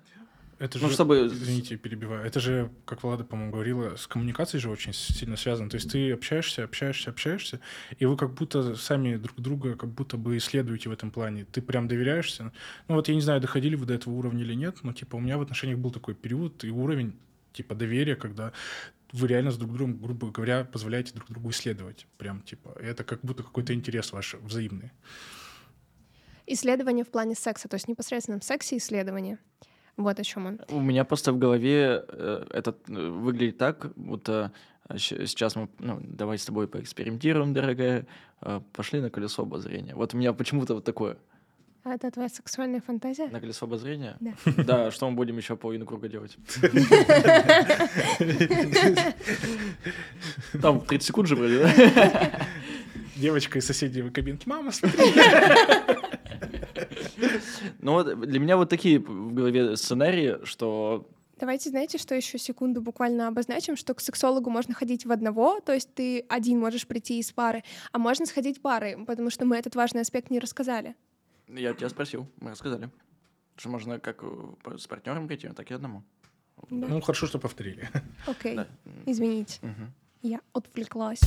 Это 0.59 0.79
ну, 0.79 0.89
же, 0.89 0.95
чтобы... 0.95 1.27
извините, 1.27 1.77
перебиваю, 1.77 2.25
это 2.25 2.41
же, 2.41 2.71
как 2.87 3.03
Влада, 3.03 3.25
по-моему, 3.25 3.53
говорила, 3.53 3.97
с 3.97 4.07
коммуникацией 4.07 4.61
же 4.63 4.71
очень 4.71 4.95
сильно 4.95 5.37
связано. 5.37 5.69
То 5.69 5.77
есть 5.77 5.91
ты 5.91 6.13
общаешься, 6.13 6.65
общаешься, 6.65 7.11
общаешься, 7.11 7.61
и 7.99 8.07
вы 8.07 8.17
как 8.17 8.33
будто 8.33 8.75
сами 8.75 9.17
друг 9.17 9.39
друга 9.39 9.77
как 9.77 9.91
будто 9.91 10.17
бы 10.17 10.37
исследуете 10.39 10.89
в 10.89 10.93
этом 10.93 11.11
плане. 11.11 11.45
Ты 11.45 11.61
прям 11.61 11.89
доверяешься. 11.89 12.53
Ну 12.89 12.95
вот 12.95 13.09
я 13.09 13.15
не 13.15 13.21
знаю, 13.21 13.41
доходили 13.41 13.77
вы 13.77 13.85
до 13.85 13.95
этого 13.95 14.15
уровня 14.15 14.43
или 14.45 14.55
нет, 14.55 14.79
но 14.83 14.95
типа 14.95 15.17
у 15.17 15.21
меня 15.21 15.37
в 15.37 15.43
отношениях 15.43 15.79
был 15.79 15.91
такой 15.91 16.15
период 16.15 16.65
и 16.65 16.71
уровень 16.71 17.19
типа 17.53 17.75
доверия, 17.75 18.17
когда 18.17 18.53
вы 19.13 19.29
реально 19.29 19.51
с 19.51 19.57
друг 19.57 19.73
другом, 19.73 19.99
грубо 20.01 20.31
говоря, 20.31 20.65
позволяете 20.65 21.13
друг 21.13 21.29
другу 21.29 21.51
исследовать. 21.51 22.07
Прям 22.19 22.43
типа, 22.43 22.77
это 22.81 23.05
как 23.05 23.21
будто 23.21 23.43
какой-то 23.43 23.75
интерес 23.75 24.13
ваш 24.13 24.35
взаимный. 24.35 24.91
Исследование 26.47 27.05
в 27.05 27.09
плане 27.09 27.35
секса, 27.35 27.69
то 27.69 27.75
есть 27.75 27.89
непосредственно 27.89 28.41
в 28.41 28.45
сексе 28.45 28.77
исследование. 28.77 29.39
Вот 29.97 30.21
о 30.21 30.25
чем 30.25 30.47
он. 30.47 30.61
У 30.69 30.81
меня 30.81 31.05
просто 31.05 31.33
в 31.33 31.39
голове 31.39 32.05
э, 32.09 32.45
это 32.51 32.75
э, 32.89 33.09
выглядит 33.09 33.57
так, 33.57 33.93
будто 33.97 34.53
э, 34.89 34.99
сейчас 34.99 35.57
мы, 35.57 35.69
ну, 35.79 35.99
давай 36.03 36.37
с 36.37 36.45
тобой 36.45 36.69
поэкспериментируем, 36.69 37.55
дорогая, 37.55 38.07
пошли 38.73 39.01
на 39.01 39.09
колесо 39.11 39.43
обозрения. 39.43 39.95
Вот 39.95 40.15
у 40.15 40.19
меня 40.19 40.33
почему-то 40.35 40.75
вот 40.75 40.85
такое. 40.85 41.17
А 41.85 41.95
это 41.95 42.11
твоя 42.11 42.29
сексуальная 42.29 42.81
фантазия? 42.81 43.29
На 43.29 43.41
колесо 43.41 43.65
обозрения? 43.65 44.17
Да. 44.21 44.33
Да, 44.65 44.91
что 44.91 45.09
мы 45.09 45.17
будем 45.17 45.39
еще 45.39 45.57
половину 45.57 45.87
круга 45.87 46.09
делать? 46.09 46.37
Там 50.61 50.81
30 50.81 51.07
секунд 51.07 51.29
же 51.29 51.37
вроде, 51.37 51.61
да? 51.61 51.73
Девочка 53.17 53.59
из 53.59 53.67
соседней 53.67 54.11
кабинки. 54.11 54.49
Мама, 54.49 54.73
смотри. 54.73 54.99
Ну 57.81 57.93
вот 57.93 58.21
для 58.21 58.41
меня 58.41 58.57
вот 58.57 58.69
такие 58.69 58.99
в 58.99 59.33
голове 59.33 59.77
сценарии, 59.77 60.45
что 60.45 61.09
Давайте, 61.39 61.69
знаете, 61.69 61.99
что 61.99 62.15
еще 62.15 62.39
секунду 62.39 62.81
буквально 62.81 63.29
обозначим, 63.29 63.77
что 63.77 63.93
к 63.93 64.01
сексологу 64.01 64.49
можно 64.49 64.73
ходить 64.73 65.05
в 65.05 65.13
одного, 65.13 65.61
то 65.61 65.75
есть 65.75 65.93
ты 65.93 66.21
один 66.31 66.59
можешь 66.59 66.87
прийти 66.87 67.19
из 67.19 67.31
пары, 67.31 67.63
а 67.93 67.99
можно 67.99 68.25
сходить 68.25 68.63
парой, 68.63 68.97
потому 69.05 69.29
что 69.29 69.45
мы 69.45 69.57
этот 69.57 69.77
важный 69.77 70.01
аспект 70.01 70.31
не 70.31 70.39
рассказали. 70.39 70.95
Я 71.49 71.75
тебя 71.75 71.91
спросил, 71.91 72.27
мы 72.41 72.53
рассказали. 72.53 72.91
Что 73.57 73.69
можно 73.69 74.01
как 74.01 74.23
э, 74.23 74.79
с 74.79 74.87
партнером 74.87 75.29
прийти, 75.29 75.49
так 75.49 75.71
и 75.71 75.75
одному. 75.75 76.03
Да. 76.71 76.87
Ну, 76.89 77.01
хорошо, 77.03 77.27
что 77.27 77.39
повторили. 77.39 77.89
Окей, 78.27 78.55
okay. 78.55 78.57
да. 78.57 78.67
извините. 79.05 79.59
Угу. 79.63 79.93
Я 80.23 80.41
отвлеклась. 80.55 81.21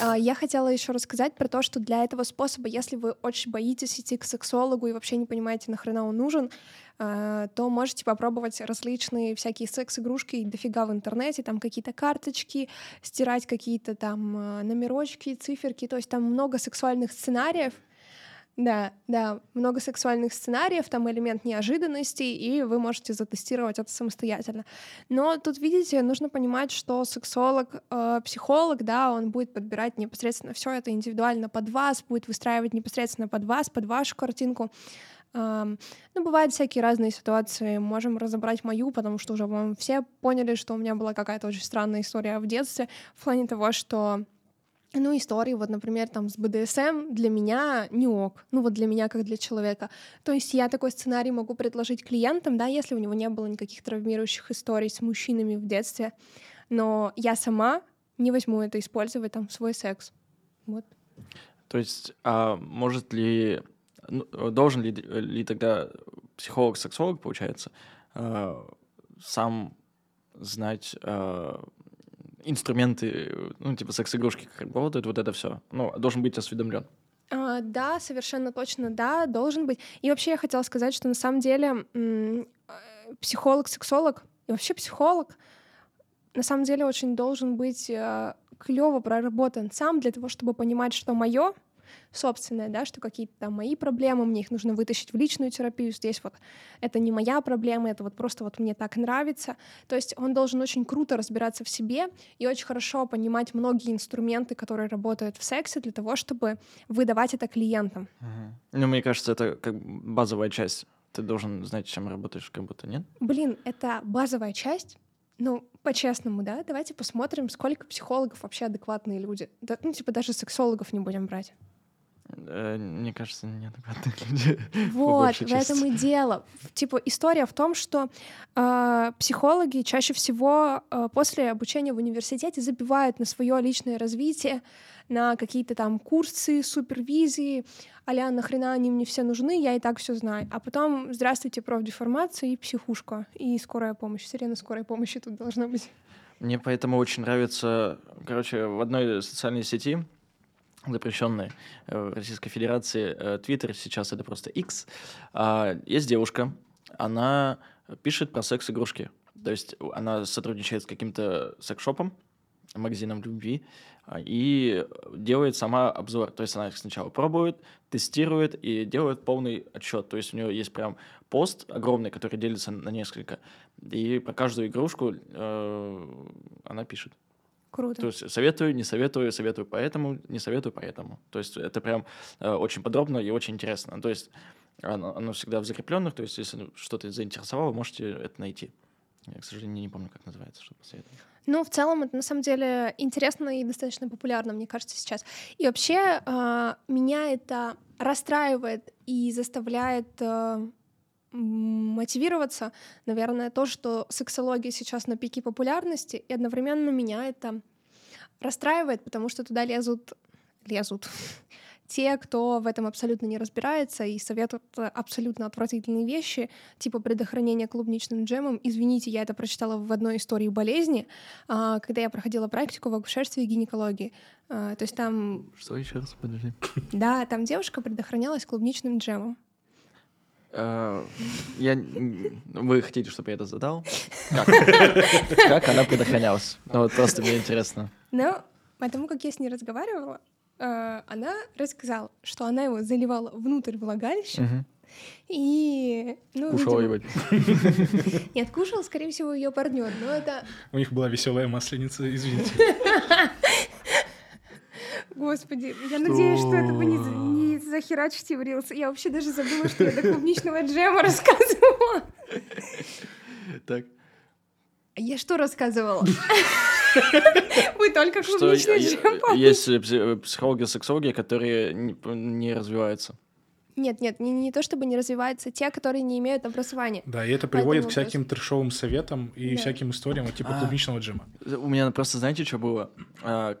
А, 0.00 0.16
я 0.16 0.34
хотела 0.34 0.68
еще 0.68 0.92
рассказать 0.92 1.34
про 1.34 1.48
то, 1.48 1.60
что 1.62 1.80
для 1.80 2.04
этого 2.04 2.22
способа, 2.22 2.68
если 2.68 2.96
вы 2.96 3.12
очень 3.22 3.50
боитесь 3.50 3.98
идти 3.98 4.16
к 4.16 4.24
сексологу 4.24 4.86
и 4.86 4.92
вообще 4.92 5.16
не 5.16 5.26
понимаете, 5.26 5.70
нахрена 5.70 6.06
он 6.06 6.16
нужен, 6.16 6.50
а, 6.98 7.48
то 7.48 7.68
можете 7.68 8.04
попробовать 8.04 8.60
различные 8.60 9.34
всякие 9.34 9.68
секс-игрушки 9.68 10.44
дофига 10.44 10.86
в 10.86 10.92
интернете, 10.92 11.42
там 11.42 11.58
какие-то 11.58 11.92
карточки, 11.92 12.68
стирать 13.02 13.46
какие-то 13.46 13.96
там 13.96 14.36
а, 14.36 14.62
номерочки, 14.62 15.34
циферки, 15.34 15.88
то 15.88 15.96
есть 15.96 16.08
там 16.08 16.22
много 16.22 16.58
сексуальных 16.58 17.10
сценариев, 17.10 17.72
да, 18.58 18.92
да, 19.06 19.38
много 19.54 19.78
сексуальных 19.78 20.34
сценариев, 20.34 20.88
там 20.88 21.08
элемент 21.08 21.44
неожиданности, 21.44 22.24
и 22.24 22.62
вы 22.62 22.80
можете 22.80 23.12
затестировать 23.12 23.78
это 23.78 23.88
самостоятельно. 23.88 24.64
Но 25.08 25.36
тут, 25.36 25.58
видите, 25.58 26.02
нужно 26.02 26.28
понимать, 26.28 26.72
что 26.72 27.04
сексолог, 27.04 27.84
э, 27.88 28.20
психолог, 28.24 28.82
да, 28.82 29.12
он 29.12 29.30
будет 29.30 29.52
подбирать 29.52 29.96
непосредственно 29.96 30.54
все 30.54 30.72
это 30.72 30.90
индивидуально 30.90 31.48
под 31.48 31.70
вас, 31.70 32.02
будет 32.08 32.26
выстраивать 32.26 32.74
непосредственно 32.74 33.28
под 33.28 33.44
вас, 33.44 33.70
под 33.70 33.84
вашу 33.84 34.16
картинку. 34.16 34.72
Um, 35.34 35.78
ну, 36.14 36.24
бывают 36.24 36.52
всякие 36.52 36.82
разные 36.82 37.10
ситуации. 37.10 37.76
Можем 37.78 38.16
разобрать 38.16 38.64
мою, 38.64 38.90
потому 38.90 39.18
что 39.18 39.34
уже, 39.34 39.46
по 39.46 39.74
все 39.78 40.02
поняли, 40.20 40.54
что 40.54 40.74
у 40.74 40.78
меня 40.78 40.94
была 40.94 41.12
какая-то 41.12 41.46
очень 41.46 41.62
странная 41.62 42.00
история 42.00 42.38
в 42.38 42.46
детстве 42.46 42.88
в 43.14 43.24
плане 43.24 43.46
того, 43.46 43.70
что 43.70 44.24
ну, 44.94 45.16
истории, 45.16 45.52
вот, 45.54 45.68
например, 45.68 46.08
там 46.08 46.28
с 46.28 46.38
БДСМ 46.38 47.12
для 47.12 47.28
меня 47.28 47.88
не 47.90 48.06
ок, 48.06 48.44
ну 48.50 48.62
вот 48.62 48.72
для 48.72 48.86
меня 48.86 49.08
как 49.08 49.24
для 49.24 49.36
человека. 49.36 49.90
То 50.22 50.32
есть 50.32 50.54
я 50.54 50.68
такой 50.68 50.90
сценарий 50.90 51.30
могу 51.30 51.54
предложить 51.54 52.04
клиентам, 52.04 52.56
да, 52.56 52.66
если 52.66 52.94
у 52.94 52.98
него 52.98 53.14
не 53.14 53.28
было 53.28 53.46
никаких 53.46 53.82
травмирующих 53.82 54.50
историй 54.50 54.88
с 54.88 55.02
мужчинами 55.02 55.56
в 55.56 55.66
детстве, 55.66 56.12
но 56.70 57.12
я 57.16 57.36
сама 57.36 57.82
не 58.16 58.30
возьму 58.30 58.62
это 58.62 58.78
использовать 58.78 59.32
там 59.32 59.46
в 59.46 59.52
свой 59.52 59.74
секс. 59.74 60.12
Вот. 60.66 60.84
То 61.68 61.78
есть, 61.78 62.14
а 62.24 62.56
может 62.56 63.12
ли, 63.12 63.62
ну, 64.08 64.24
должен 64.50 64.82
ли, 64.82 64.90
ли 64.90 65.44
тогда 65.44 65.90
психолог-сексолог, 66.36 67.20
получается, 67.20 67.70
э, 68.14 68.54
сам 69.20 69.76
знать 70.34 70.96
э, 71.02 71.58
инструменты, 72.50 73.52
ну, 73.58 73.76
типа 73.76 73.92
секс-игрушки, 73.92 74.48
как 74.56 74.60
работают, 74.62 75.06
вот 75.06 75.18
это 75.18 75.32
все. 75.32 75.60
Ну, 75.70 75.92
должен 75.98 76.22
быть 76.22 76.38
осведомлен. 76.38 76.86
А, 77.30 77.60
да, 77.60 78.00
совершенно 78.00 78.52
точно, 78.52 78.90
да, 78.90 79.26
должен 79.26 79.66
быть. 79.66 79.78
И 80.00 80.10
вообще 80.10 80.32
я 80.32 80.36
хотела 80.36 80.62
сказать, 80.62 80.94
что 80.94 81.08
на 81.08 81.14
самом 81.14 81.40
деле 81.40 81.86
э, 81.94 82.44
психолог, 83.20 83.68
сексолог 83.68 84.24
и 84.46 84.52
вообще 84.52 84.74
психолог 84.74 85.36
на 86.34 86.42
самом 86.42 86.64
деле 86.64 86.84
очень 86.86 87.16
должен 87.16 87.56
быть 87.56 87.90
э, 87.90 88.34
клево 88.58 89.00
проработан 89.00 89.70
сам 89.70 90.00
для 90.00 90.10
того, 90.10 90.28
чтобы 90.28 90.54
понимать, 90.54 90.92
что 90.94 91.14
мое, 91.14 91.52
собственное, 92.12 92.68
да, 92.68 92.84
что 92.84 93.00
какие-то 93.00 93.32
там 93.38 93.52
мои 93.54 93.76
проблемы, 93.76 94.24
мне 94.24 94.40
их 94.40 94.50
нужно 94.50 94.74
вытащить 94.74 95.12
в 95.12 95.16
личную 95.16 95.50
терапию, 95.50 95.92
здесь 95.92 96.22
вот 96.22 96.34
это 96.80 96.98
не 96.98 97.12
моя 97.12 97.40
проблема, 97.40 97.90
это 97.90 98.04
вот 98.04 98.14
просто 98.14 98.44
вот 98.44 98.58
мне 98.58 98.74
так 98.74 98.96
нравится. 98.96 99.56
То 99.86 99.96
есть 99.96 100.14
он 100.16 100.34
должен 100.34 100.60
очень 100.60 100.84
круто 100.84 101.16
разбираться 101.16 101.64
в 101.64 101.68
себе 101.68 102.08
и 102.38 102.46
очень 102.46 102.66
хорошо 102.66 103.06
понимать 103.06 103.54
многие 103.54 103.92
инструменты, 103.92 104.54
которые 104.54 104.88
работают 104.88 105.36
в 105.36 105.44
сексе 105.44 105.80
для 105.80 105.92
того, 105.92 106.16
чтобы 106.16 106.58
выдавать 106.88 107.34
это 107.34 107.48
клиентам. 107.48 108.08
Угу. 108.20 108.78
Ну, 108.80 108.86
мне 108.86 109.02
кажется, 109.02 109.32
это 109.32 109.56
как 109.56 109.74
базовая 109.78 110.50
часть. 110.50 110.86
Ты 111.12 111.22
должен 111.22 111.64
знать, 111.64 111.86
чем 111.86 112.08
работаешь, 112.08 112.50
как 112.50 112.64
будто 112.64 112.86
нет? 112.86 113.02
Блин, 113.20 113.56
это 113.64 114.00
базовая 114.04 114.52
часть, 114.52 114.98
ну, 115.38 115.64
по-честному, 115.82 116.42
да, 116.42 116.64
давайте 116.64 116.94
посмотрим, 116.94 117.48
сколько 117.48 117.86
психологов 117.86 118.42
вообще 118.42 118.66
адекватные 118.66 119.20
люди. 119.20 119.48
Да, 119.60 119.78
ну, 119.82 119.92
типа, 119.92 120.12
даже 120.12 120.32
сексологов 120.32 120.92
не 120.92 121.00
будем 121.00 121.26
брать. 121.26 121.54
Э, 122.36 122.76
мне 122.76 123.12
кажется, 123.12 123.46
неадекватные 123.46 124.14
люди. 124.30 124.60
Вот, 124.92 125.36
в 125.36 125.52
этом 125.52 125.84
и 125.84 125.90
дело. 125.90 126.44
Типа 126.74 127.00
история 127.04 127.46
в 127.46 127.52
том, 127.52 127.74
что 127.74 128.08
э, 128.54 129.12
психологи 129.18 129.82
чаще 129.82 130.14
всего 130.14 130.82
э, 130.90 131.08
после 131.12 131.50
обучения 131.50 131.92
в 131.92 131.98
университете 131.98 132.60
забивают 132.60 133.18
на 133.18 133.24
свое 133.24 133.60
личное 133.60 133.98
развитие, 133.98 134.62
на 135.08 135.36
какие-то 135.36 135.74
там 135.74 135.98
курсы, 135.98 136.62
супервизии, 136.62 137.64
а 138.04 138.30
нахрена 138.30 138.72
они 138.72 138.90
мне 138.90 139.04
все 139.04 139.22
нужны, 139.22 139.60
я 139.60 139.74
и 139.74 139.80
так 139.80 139.98
все 139.98 140.14
знаю. 140.14 140.48
А 140.50 140.60
потом, 140.60 141.12
здравствуйте, 141.12 141.62
профдеформация 141.62 142.50
и 142.50 142.56
психушка, 142.56 143.26
и 143.34 143.56
скорая 143.58 143.94
помощь. 143.94 144.26
Сирена 144.26 144.54
скорой 144.54 144.84
помощи 144.84 145.20
тут 145.20 145.36
должна 145.36 145.66
быть. 145.68 145.90
Мне 146.40 146.58
поэтому 146.58 146.98
очень 146.98 147.22
нравится, 147.22 147.98
короче, 148.24 148.66
в 148.66 148.80
одной 148.80 149.22
социальной 149.22 149.62
сети 149.62 150.04
запрещенной 150.92 151.50
э, 151.86 152.10
в 152.10 152.12
Российской 152.14 152.50
Федерации 152.50 153.14
э, 153.18 153.38
Твиттер, 153.38 153.74
сейчас 153.74 154.12
это 154.12 154.24
просто 154.24 154.50
X, 154.50 154.86
а, 155.32 155.76
есть 155.86 156.08
девушка, 156.08 156.52
она 156.98 157.58
пишет 158.02 158.32
про 158.32 158.42
секс-игрушки. 158.42 159.10
То 159.42 159.50
есть 159.50 159.76
она 159.92 160.24
сотрудничает 160.24 160.82
с 160.82 160.86
каким-то 160.86 161.54
секс-шопом, 161.60 162.12
магазином 162.74 163.22
любви, 163.22 163.64
а, 164.04 164.20
и 164.20 164.86
делает 165.14 165.56
сама 165.56 165.90
обзор. 165.90 166.30
То 166.30 166.42
есть 166.42 166.56
она 166.56 166.68
их 166.68 166.76
сначала 166.76 167.10
пробует, 167.10 167.56
тестирует 167.90 168.54
и 168.54 168.84
делает 168.84 169.24
полный 169.24 169.66
отчет. 169.74 170.08
То 170.08 170.16
есть 170.16 170.32
у 170.32 170.36
нее 170.36 170.56
есть 170.56 170.72
прям 170.72 170.96
пост 171.28 171.70
огромный, 171.70 172.10
который 172.10 172.38
делится 172.38 172.70
на 172.70 172.88
несколько. 172.88 173.38
И 173.90 174.18
про 174.18 174.32
каждую 174.32 174.68
игрушку 174.68 175.14
э, 175.14 176.24
она 176.64 176.84
пишет. 176.84 177.12
Круто. 177.70 178.00
То 178.00 178.06
есть 178.08 178.30
советую, 178.30 178.74
не 178.74 178.84
советую, 178.84 179.30
советую 179.32 179.66
поэтому, 179.66 180.18
не 180.28 180.38
советую 180.38 180.72
поэтому. 180.72 181.18
То 181.30 181.38
есть 181.38 181.56
это 181.56 181.80
прям 181.80 182.04
э, 182.40 182.50
очень 182.50 182.82
подробно 182.82 183.18
и 183.18 183.30
очень 183.30 183.54
интересно. 183.54 184.00
То 184.00 184.08
есть 184.08 184.30
оно, 184.82 185.16
оно 185.16 185.32
всегда 185.32 185.60
в 185.60 185.64
закрепленных, 185.64 186.14
то 186.14 186.22
есть 186.22 186.38
если 186.38 186.70
что-то 186.74 187.10
заинтересовало, 187.10 187.72
можете 187.72 188.10
это 188.10 188.40
найти. 188.40 188.72
Я, 189.26 189.40
к 189.40 189.44
сожалению, 189.44 189.82
не 189.82 189.88
помню, 189.88 190.08
как 190.08 190.24
называется, 190.24 190.62
чтобы 190.62 190.78
посоветовать. 190.80 191.18
Ну, 191.46 191.64
в 191.64 191.70
целом, 191.70 192.02
это 192.02 192.14
на 192.14 192.22
самом 192.22 192.42
деле 192.42 192.94
интересно 192.98 193.58
и 193.58 193.64
достаточно 193.64 194.08
популярно, 194.08 194.52
мне 194.52 194.66
кажется, 194.66 194.96
сейчас. 194.96 195.24
И 195.56 195.66
вообще 195.66 196.20
э, 196.24 196.74
меня 196.88 197.32
это 197.32 197.76
расстраивает 197.98 198.92
и 199.06 199.32
заставляет 199.32 200.08
э, 200.20 200.68
мотивироваться, 201.32 202.72
наверное, 203.06 203.50
то, 203.50 203.66
что 203.66 204.06
сексология 204.08 204.70
сейчас 204.70 205.06
на 205.06 205.16
пике 205.16 205.42
популярности, 205.42 206.16
и 206.16 206.32
одновременно 206.32 206.90
меня 206.90 207.26
это 207.26 207.60
расстраивает, 208.40 209.02
потому 209.02 209.28
что 209.28 209.44
туда 209.44 209.64
лезут, 209.64 210.12
лезут 210.66 211.08
те, 211.86 212.16
кто 212.18 212.60
в 212.60 212.66
этом 212.66 212.86
абсолютно 212.86 213.26
не 213.26 213.38
разбирается 213.38 214.04
и 214.04 214.18
советуют 214.18 214.62
абсолютно 214.76 215.46
отвратительные 215.46 216.06
вещи, 216.06 216.50
типа 216.78 217.00
предохранения 217.00 217.66
клубничным 217.66 218.24
джемом. 218.24 218.60
Извините, 218.62 219.10
я 219.10 219.22
это 219.22 219.34
прочитала 219.34 219.76
в 219.76 219.90
одной 219.92 220.18
истории 220.18 220.48
болезни, 220.48 221.08
а, 221.48 221.80
когда 221.80 222.02
я 222.02 222.10
проходила 222.10 222.46
практику 222.48 222.90
в 222.90 222.94
акушерстве 222.94 223.44
и 223.44 223.46
гинекологии. 223.46 224.12
А, 224.48 224.76
то 224.76 224.82
есть 224.84 224.94
там... 224.94 225.50
Что 225.56 225.76
еще 225.76 225.98
раз, 225.98 226.14
подожди? 226.20 226.52
Да, 226.92 227.26
там 227.26 227.44
девушка 227.44 227.80
предохранялась 227.80 228.46
клубничным 228.46 228.98
джемом. 228.98 229.36
Э, 230.52 231.04
я... 231.58 231.76
Вы 232.54 232.82
хотите, 232.82 233.10
чтобы 233.10 233.30
я 233.30 233.34
это 233.34 233.44
задал? 233.44 233.84
Как? 234.30 234.46
Как 235.48 235.68
она 235.68 235.84
предохранялась? 235.84 236.58
Ну 236.66 236.80
вот 236.80 236.92
просто 236.92 237.22
мне 237.22 237.36
интересно. 237.36 237.90
Ну, 238.10 238.34
потому 238.78 239.06
как 239.06 239.22
я 239.24 239.30
с 239.30 239.38
ней 239.38 239.48
разговаривала, 239.48 240.20
э, 240.58 241.02
она 241.06 241.34
рассказала, 241.56 242.10
что 242.22 242.46
она 242.46 242.64
его 242.64 242.82
заливала 242.82 243.30
внутрь 243.30 243.76
влагалища, 243.76 244.64
и... 245.28 246.16
Ну, 246.34 246.52
Кушала 246.52 246.80
видимо... 246.80 246.94
его. 247.30 248.18
Нет, 248.34 248.50
кушал, 248.50 248.82
скорее 248.82 249.10
всего, 249.10 249.34
ее 249.34 249.50
партнер, 249.50 249.92
но 250.00 250.10
это... 250.10 250.46
У 250.72 250.78
них 250.78 250.92
была 250.92 251.08
веселая 251.08 251.46
масленица, 251.48 252.12
извините. 252.14 252.50
Господи, 255.14 255.74
я 255.90 255.98
надеюсь, 255.98 256.40
что 256.40 256.54
это 256.54 256.72
вы 256.72 256.86
не, 256.86 256.98
не 257.68 257.80
захерачите 257.80 258.36
в 258.36 258.42
рилс. 258.42 258.70
Я 258.70 258.88
вообще 258.88 259.10
даже 259.10 259.32
забыла, 259.32 259.68
что 259.68 259.84
я 259.84 259.92
до 259.92 260.02
клубничного 260.02 260.62
джема 260.62 261.02
рассказывала. 261.02 262.02
Так. 263.66 263.84
Я 264.96 265.16
что 265.16 265.36
рассказывала? 265.36 266.04
Вы 267.78 267.90
только 267.90 268.22
клубничный 268.22 268.78
джем 268.78 269.34
Есть 269.36 269.68
э, 269.68 270.16
психологи-сексологи, 270.16 271.12
которые 271.12 271.72
не 271.72 272.54
развиваются. 272.54 273.14
Нет, 273.76 274.00
нет, 274.00 274.18
не, 274.18 274.32
не 274.32 274.50
то 274.50 274.60
чтобы 274.62 274.86
не 274.86 274.96
развиваются, 274.96 275.52
те, 275.52 275.70
которые 275.70 276.02
не 276.02 276.18
имеют 276.18 276.44
образования. 276.44 277.02
Да, 277.06 277.24
и 277.24 277.30
это 277.30 277.46
приводит 277.46 277.84
Поэтому 277.84 277.88
к 277.88 277.92
всяким 277.92 278.20
вопрос... 278.22 278.38
трешовым 278.38 278.70
советам 278.72 279.32
и 279.36 279.50
да. 279.50 279.56
всяким 279.56 279.90
историям, 279.90 280.26
типа 280.32 280.50
а, 280.50 280.58
клубничного 280.58 280.98
джема. 280.98 281.26
У 281.46 281.68
меня 281.68 281.88
просто, 281.92 282.18
знаете, 282.18 282.44
что 282.44 282.58
было? 282.58 282.90
А, 283.22 283.56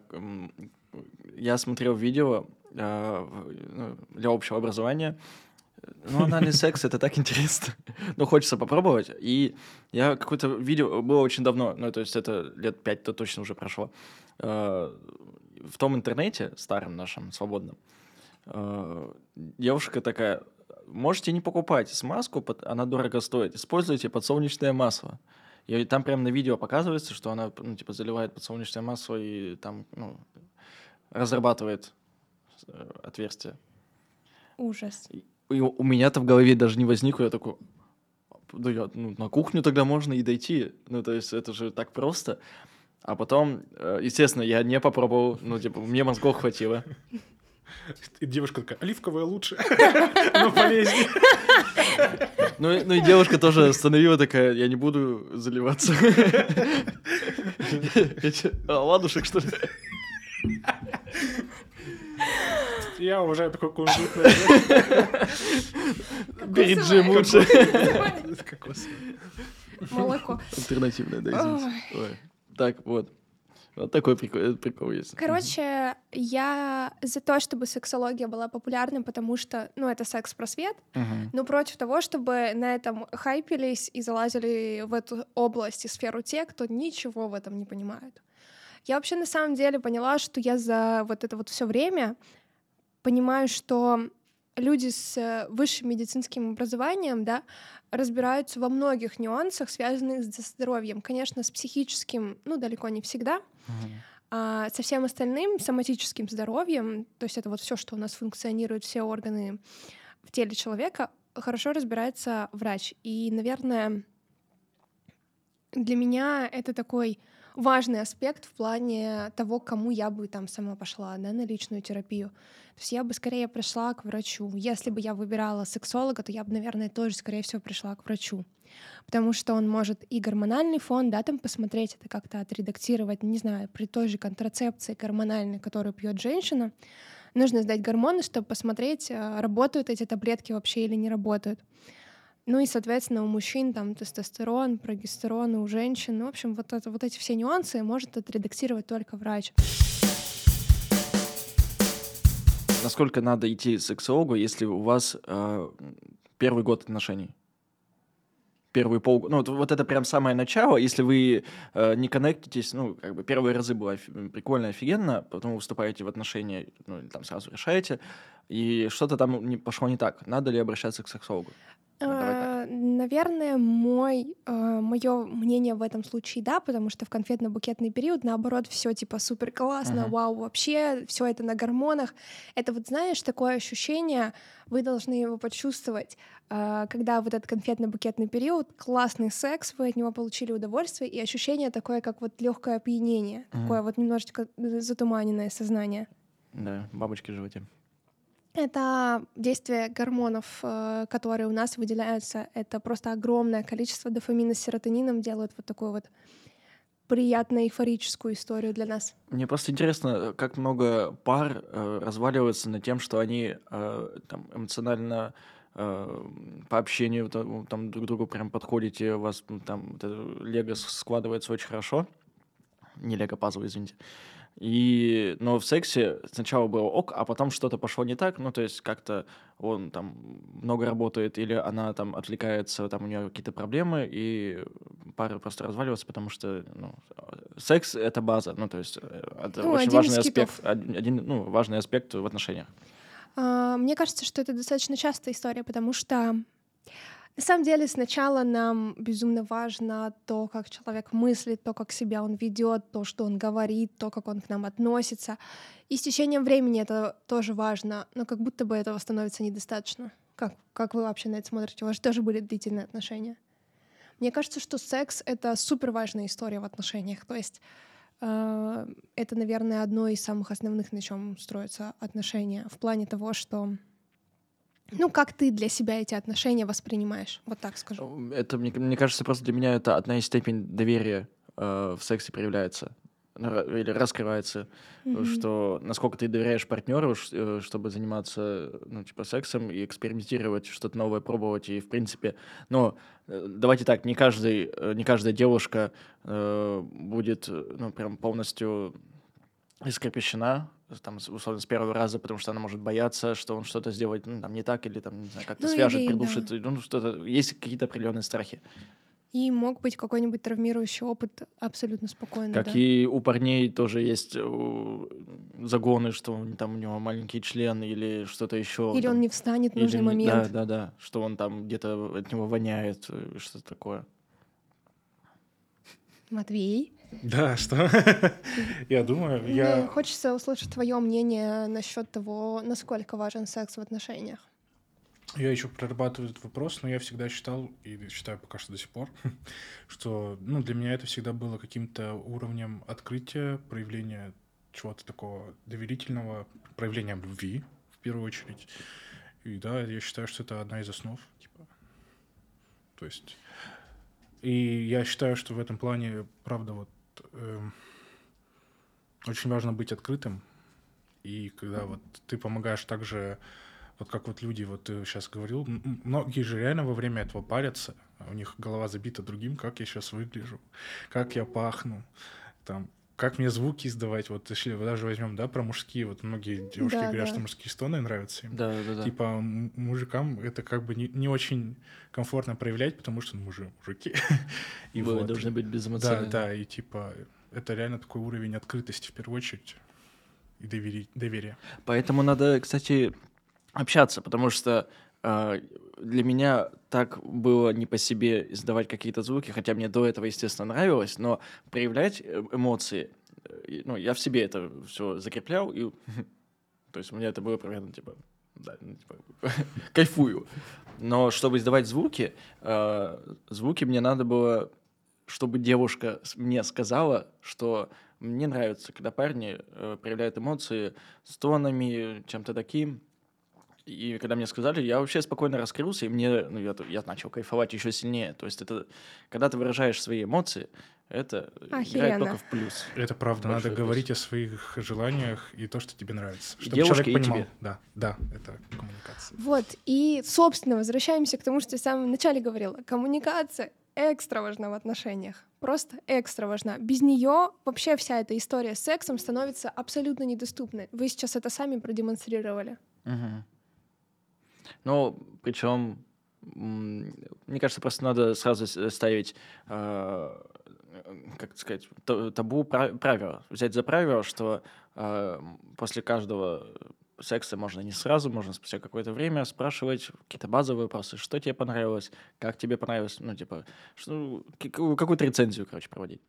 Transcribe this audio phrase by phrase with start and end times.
[1.36, 5.18] я смотрел видео э, для общего образования.
[6.10, 7.74] Ну, анальный секс— это так интересно.
[8.16, 9.10] ну, хочется попробовать.
[9.20, 9.54] И
[9.92, 11.02] я какое-то видео...
[11.02, 13.90] Было очень давно, ну, то есть это лет пять-то точно уже прошло.
[14.38, 14.92] Э,
[15.60, 17.76] в том интернете, старом нашем, свободном,
[18.46, 20.42] э, девушка такая,
[20.86, 25.18] можете не покупать смазку, она дорого стоит, используйте подсолнечное масло.
[25.66, 29.84] И там прямо на видео показывается, что она, ну, типа, заливает подсолнечное масло и там,
[29.94, 30.16] ну,
[31.10, 31.97] разрабатывает э,
[33.02, 33.56] отверстие.
[34.56, 35.08] Ужас.
[35.10, 35.24] И,
[35.60, 37.56] у меня-то в голове даже не возникло, я такой,
[38.52, 40.72] да я, ну, на кухню тогда можно и дойти.
[40.88, 42.38] Ну, то есть это же так просто.
[43.02, 46.84] А потом, э, естественно, я не попробовал, ну, типа, мне мозгов хватило.
[48.20, 49.56] И девушка такая, оливковая лучше,
[50.34, 51.08] но полезнее.
[52.58, 55.94] Ну, ну и девушка тоже остановила такая, я не буду заливаться.
[58.68, 59.46] А, ладушек, что ли?
[62.98, 64.10] Я уважаю такой кунжут.
[66.46, 67.46] Бери джим лучше.
[69.90, 70.40] Молоко.
[70.56, 72.18] Альтернативное, да, извините.
[72.56, 73.12] Так, вот.
[73.76, 75.14] Вот такой прикол, прикол есть.
[75.14, 81.28] Короче, я за то, чтобы сексология была популярной, потому что, ну, это секс-просвет, uh-huh.
[81.32, 86.44] но против того, чтобы на этом хайпились и залазили в эту область и сферу те,
[86.44, 88.20] кто ничего в этом не понимают.
[88.84, 92.16] Я вообще на самом деле поняла, что я за вот это вот все время
[93.02, 94.10] понимаю, что
[94.56, 97.42] люди с высшим медицинским образованием, да,
[97.90, 101.00] разбираются во многих нюансах, связанных с здоровьем.
[101.00, 103.40] Конечно, с психическим, ну, далеко не всегда,
[104.30, 108.84] а со всем остальным соматическим здоровьем, то есть это вот все, что у нас функционирует,
[108.84, 109.58] все органы
[110.22, 112.94] в теле человека, хорошо разбирается врач.
[113.02, 114.02] И, наверное,
[115.72, 117.18] для меня это такой
[117.58, 122.28] важный аспект в плане того, кому я бы там сама пошла, да, на личную терапию.
[122.28, 124.50] То есть я бы скорее пришла к врачу.
[124.54, 128.44] Если бы я выбирала сексолога, то я бы, наверное, тоже, скорее всего, пришла к врачу.
[129.06, 133.68] Потому что он может и гормональный фон, да, там посмотреть, это как-то отредактировать, не знаю,
[133.68, 136.70] при той же контрацепции гормональной, которую пьет женщина,
[137.34, 141.60] нужно сдать гормоны, чтобы посмотреть, а, работают эти таблетки вообще или не работают.
[142.50, 146.16] Ну и, соответственно, у мужчин там тестостерон, прогестерон, у женщин.
[146.16, 149.52] Ну, в общем, вот, это, вот эти все нюансы может отредактировать только врач.
[152.82, 155.68] Насколько надо идти сексологу, если у вас э,
[156.38, 157.34] первый год отношений?
[158.72, 159.30] Первые полгода.
[159.30, 160.78] Ну, вот, вот это прям самое начало.
[160.78, 163.98] Если вы э, не коннектитесь, ну, как бы первые разы было
[164.32, 168.00] прикольно, офигенно, потом вы вступаете в отношения, ну, или там сразу решаете,
[168.48, 170.26] и что-то там не, пошло не так.
[170.26, 171.50] Надо ли обращаться к сексологу?
[172.00, 177.90] Ну, э, наверное, мой, э, мое мнение в этом случае да, потому что в конфетно-букетный
[177.90, 180.10] период, наоборот, все типа супер классно, uh-huh.
[180.10, 182.14] вау, вообще, все это на гормонах.
[182.54, 184.32] Это вот, знаешь, такое ощущение,
[184.66, 186.16] вы должны его почувствовать,
[186.50, 191.70] э, когда вот этот конфетно-букетный период, классный секс, вы от него получили удовольствие, и ощущение
[191.70, 193.62] такое, как вот легкое опьянение, uh-huh.
[193.62, 196.06] такое вот немножечко затуманенное сознание.
[196.52, 197.62] Да, бабочки в животе.
[198.54, 202.48] Это действие гормонов, э, которые у нас выделяются.
[202.54, 206.10] Это просто огромное количество дофамина с серотонином делают вот такую вот
[207.08, 209.16] приятную эйфорическую историю для нас.
[209.30, 215.32] Мне просто интересно, как много пар э, разваливаются над тем, что они э, там, эмоционально
[215.74, 216.26] э,
[216.68, 219.98] по общению там, там друг другу прям подходите, у вас там
[220.40, 222.06] лего складывается очень хорошо.
[222.96, 223.94] Не лего пазл, извините.
[224.60, 228.60] И, но в сексе сначала было ок, а потом что-то пошло не так, ну, то
[228.60, 229.24] есть как-то
[229.58, 230.16] он там
[230.60, 234.64] много работает, или она там отвлекается, там у нее какие-то проблемы, и
[235.14, 236.92] пара просто разваливается, потому что, ну,
[237.56, 241.78] секс— это база, ну, то есть э, это ну, очень важный аспект, один, ну, важный
[241.78, 242.66] аспект в отношениях.
[243.36, 246.34] А, мне кажется, что это достаточно частая история, потому что
[247.38, 252.34] на самом деле сначала нам безумно важно то, как человек мыслит, то, как себя он
[252.34, 255.38] ведет, то, что он говорит, то, как он к нам относится.
[255.88, 260.10] И с течением времени это тоже важно, но как будто бы этого становится недостаточно.
[260.34, 261.84] Как, как вы вообще на это смотрите?
[261.84, 263.36] У вас же тоже были длительные отношения.
[264.18, 267.24] Мне кажется, что секс— это супер важная история в отношениях.
[267.24, 267.60] То есть
[268.20, 273.76] э, это, наверное, одно из самых основных, на чем строятся отношения, в плане того, что
[274.90, 277.40] ну, как ты для себя эти отношения воспринимаешь?
[277.46, 278.30] Вот так скажу.
[278.32, 282.32] Это, мне, мне кажется, просто для меня это одна из степень доверия э, в сексе
[282.32, 282.92] проявляется
[283.38, 284.66] или раскрывается,
[285.04, 285.24] mm-hmm.
[285.24, 291.20] что насколько ты доверяешь партнеру, э, чтобы заниматься, ну, типа, сексом и экспериментировать, что-то новое
[291.20, 292.34] пробовать, и, в принципе,
[292.68, 292.96] ну,
[293.28, 295.92] давайте так, не каждый, э, не каждая девушка
[296.24, 298.94] э, будет, ну, прям полностью
[299.84, 300.68] искрепещена
[301.02, 304.40] там, условно, с первого раза, потому что она может бояться, что он что-то сделает ну,
[304.40, 306.46] там, не так, или там, не знаю, как-то ну, свяжет, или, придушит.
[306.46, 306.70] Да.
[306.70, 308.60] Ну, что-то, есть какие-то определенные страхи.
[309.32, 312.54] И мог быть какой-нибудь травмирующий опыт абсолютно спокойно.
[312.54, 312.72] Как да.
[312.72, 315.06] и у парней тоже есть э,
[315.60, 318.94] загоны, что там у него маленький член или что-то еще.
[318.96, 320.50] Или он не встанет в нужный момент.
[320.50, 320.94] Да, да, да.
[320.98, 324.06] Что он там где-то от него воняет, э, что-то такое.
[326.30, 327.90] Матвей, Да, что?
[328.88, 329.86] Я думаю, мне я...
[329.86, 334.40] хочется услышать твое мнение насчет того, насколько важен секс в отношениях.
[335.36, 338.88] Я еще прорабатываю этот вопрос, но я всегда считал, и считаю пока что до сих
[338.88, 339.10] пор,
[339.88, 344.32] что ну, для меня это всегда было каким-то уровнем открытия, проявления
[344.72, 348.68] чего-то такого доверительного, проявления любви, в первую очередь.
[349.44, 351.20] И да, я считаю, что это одна из основ.
[351.40, 351.66] Типа.
[352.96, 353.36] То есть...
[354.40, 354.52] И
[354.86, 356.88] я считаю, что в этом плане, правда, вот
[357.32, 357.72] эм,
[359.26, 360.42] очень важно быть открытым.
[361.22, 363.38] И когда вот ты помогаешь также
[363.98, 367.94] вот как вот люди, вот ты сейчас говорил, многие же реально во время этого парятся,
[368.18, 370.60] а у них голова забита другим, как я сейчас выгляжу,
[371.10, 372.02] как я пахну,
[372.64, 376.94] там, как мне звуки издавать, вот если даже возьмем, да, про мужские, вот многие девушки
[376.94, 377.32] Да, говорят, да.
[377.32, 378.54] что мужские стоны нравятся им.
[378.54, 379.02] Да, да, да.
[379.02, 381.74] Типа мужикам это как бы не, не очень
[382.12, 384.14] комфортно проявлять, потому что ну, мы же мужики.
[384.92, 385.26] И Вы вот.
[385.26, 386.30] должны быть Да, безэмоциональны.
[386.30, 387.12] да, и типа
[387.50, 389.74] это реально такой уровень открытости в первую очередь
[390.60, 391.56] и довери- доверия.
[391.86, 393.12] Поэтому надо, кстати,
[393.72, 394.88] общаться, потому что
[395.24, 395.60] э,
[396.00, 400.72] для меня так было не по себе издавать какие-то звуки, хотя мне до этого, естественно,
[400.74, 403.10] нравилось, но проявлять э, эмоции,
[403.44, 405.90] э, ну, я в себе это все закреплял, и,
[406.92, 408.16] то есть у меня это было примерно, типа,
[408.54, 409.16] да, ну, типа,
[409.92, 410.46] кайфую.
[410.98, 414.70] Но чтобы издавать звуки, э, звуки мне надо было,
[415.26, 419.60] чтобы девушка с- мне сказала, что мне нравится, когда парни
[420.02, 423.00] проявляют эмоции стонами, чем-то таким.
[423.88, 427.72] И когда мне сказали, я вообще спокойно раскрылся, и мне, ну, я, я начал кайфовать
[427.72, 428.34] еще сильнее.
[428.34, 428.86] То есть это,
[429.30, 430.68] когда ты выражаешь свои эмоции,
[431.08, 432.18] это играет Охеренно.
[432.18, 432.84] только в плюс.
[432.96, 433.78] Это правда, Большой надо плюс.
[433.78, 436.56] говорить о своих желаниях и то, что тебе нравится.
[436.58, 437.38] Чтобы девушке, человек и понимал.
[437.38, 437.48] тебе.
[437.62, 439.38] Да, да, это коммуникация.
[439.38, 442.78] Вот, и, собственно, возвращаемся к тому, что я в самом начале говорила.
[442.84, 445.44] Коммуникация экстра важна в отношениях.
[445.60, 446.76] Просто экстра важна.
[446.78, 450.90] Без нее вообще вся эта история с сексом становится абсолютно недоступной.
[450.92, 452.76] Вы сейчас это сами продемонстрировали.
[453.04, 453.44] Мгм.
[454.84, 455.98] Ну, причем,
[456.42, 459.34] мне кажется, просто надо сразу ставить,
[459.68, 460.42] э,
[461.38, 463.44] как сказать, та- табу пра- правила.
[463.50, 464.62] Взять за правило, что
[464.94, 465.40] э,
[465.76, 466.66] после каждого
[467.20, 471.16] секса можно не сразу, можно спустя какое-то время спрашивать какие-то базовые вопросы.
[471.16, 476.20] Что тебе понравилось, как тебе понравилось, ну, типа, что, какую- какую-то рецензию, короче, проводить.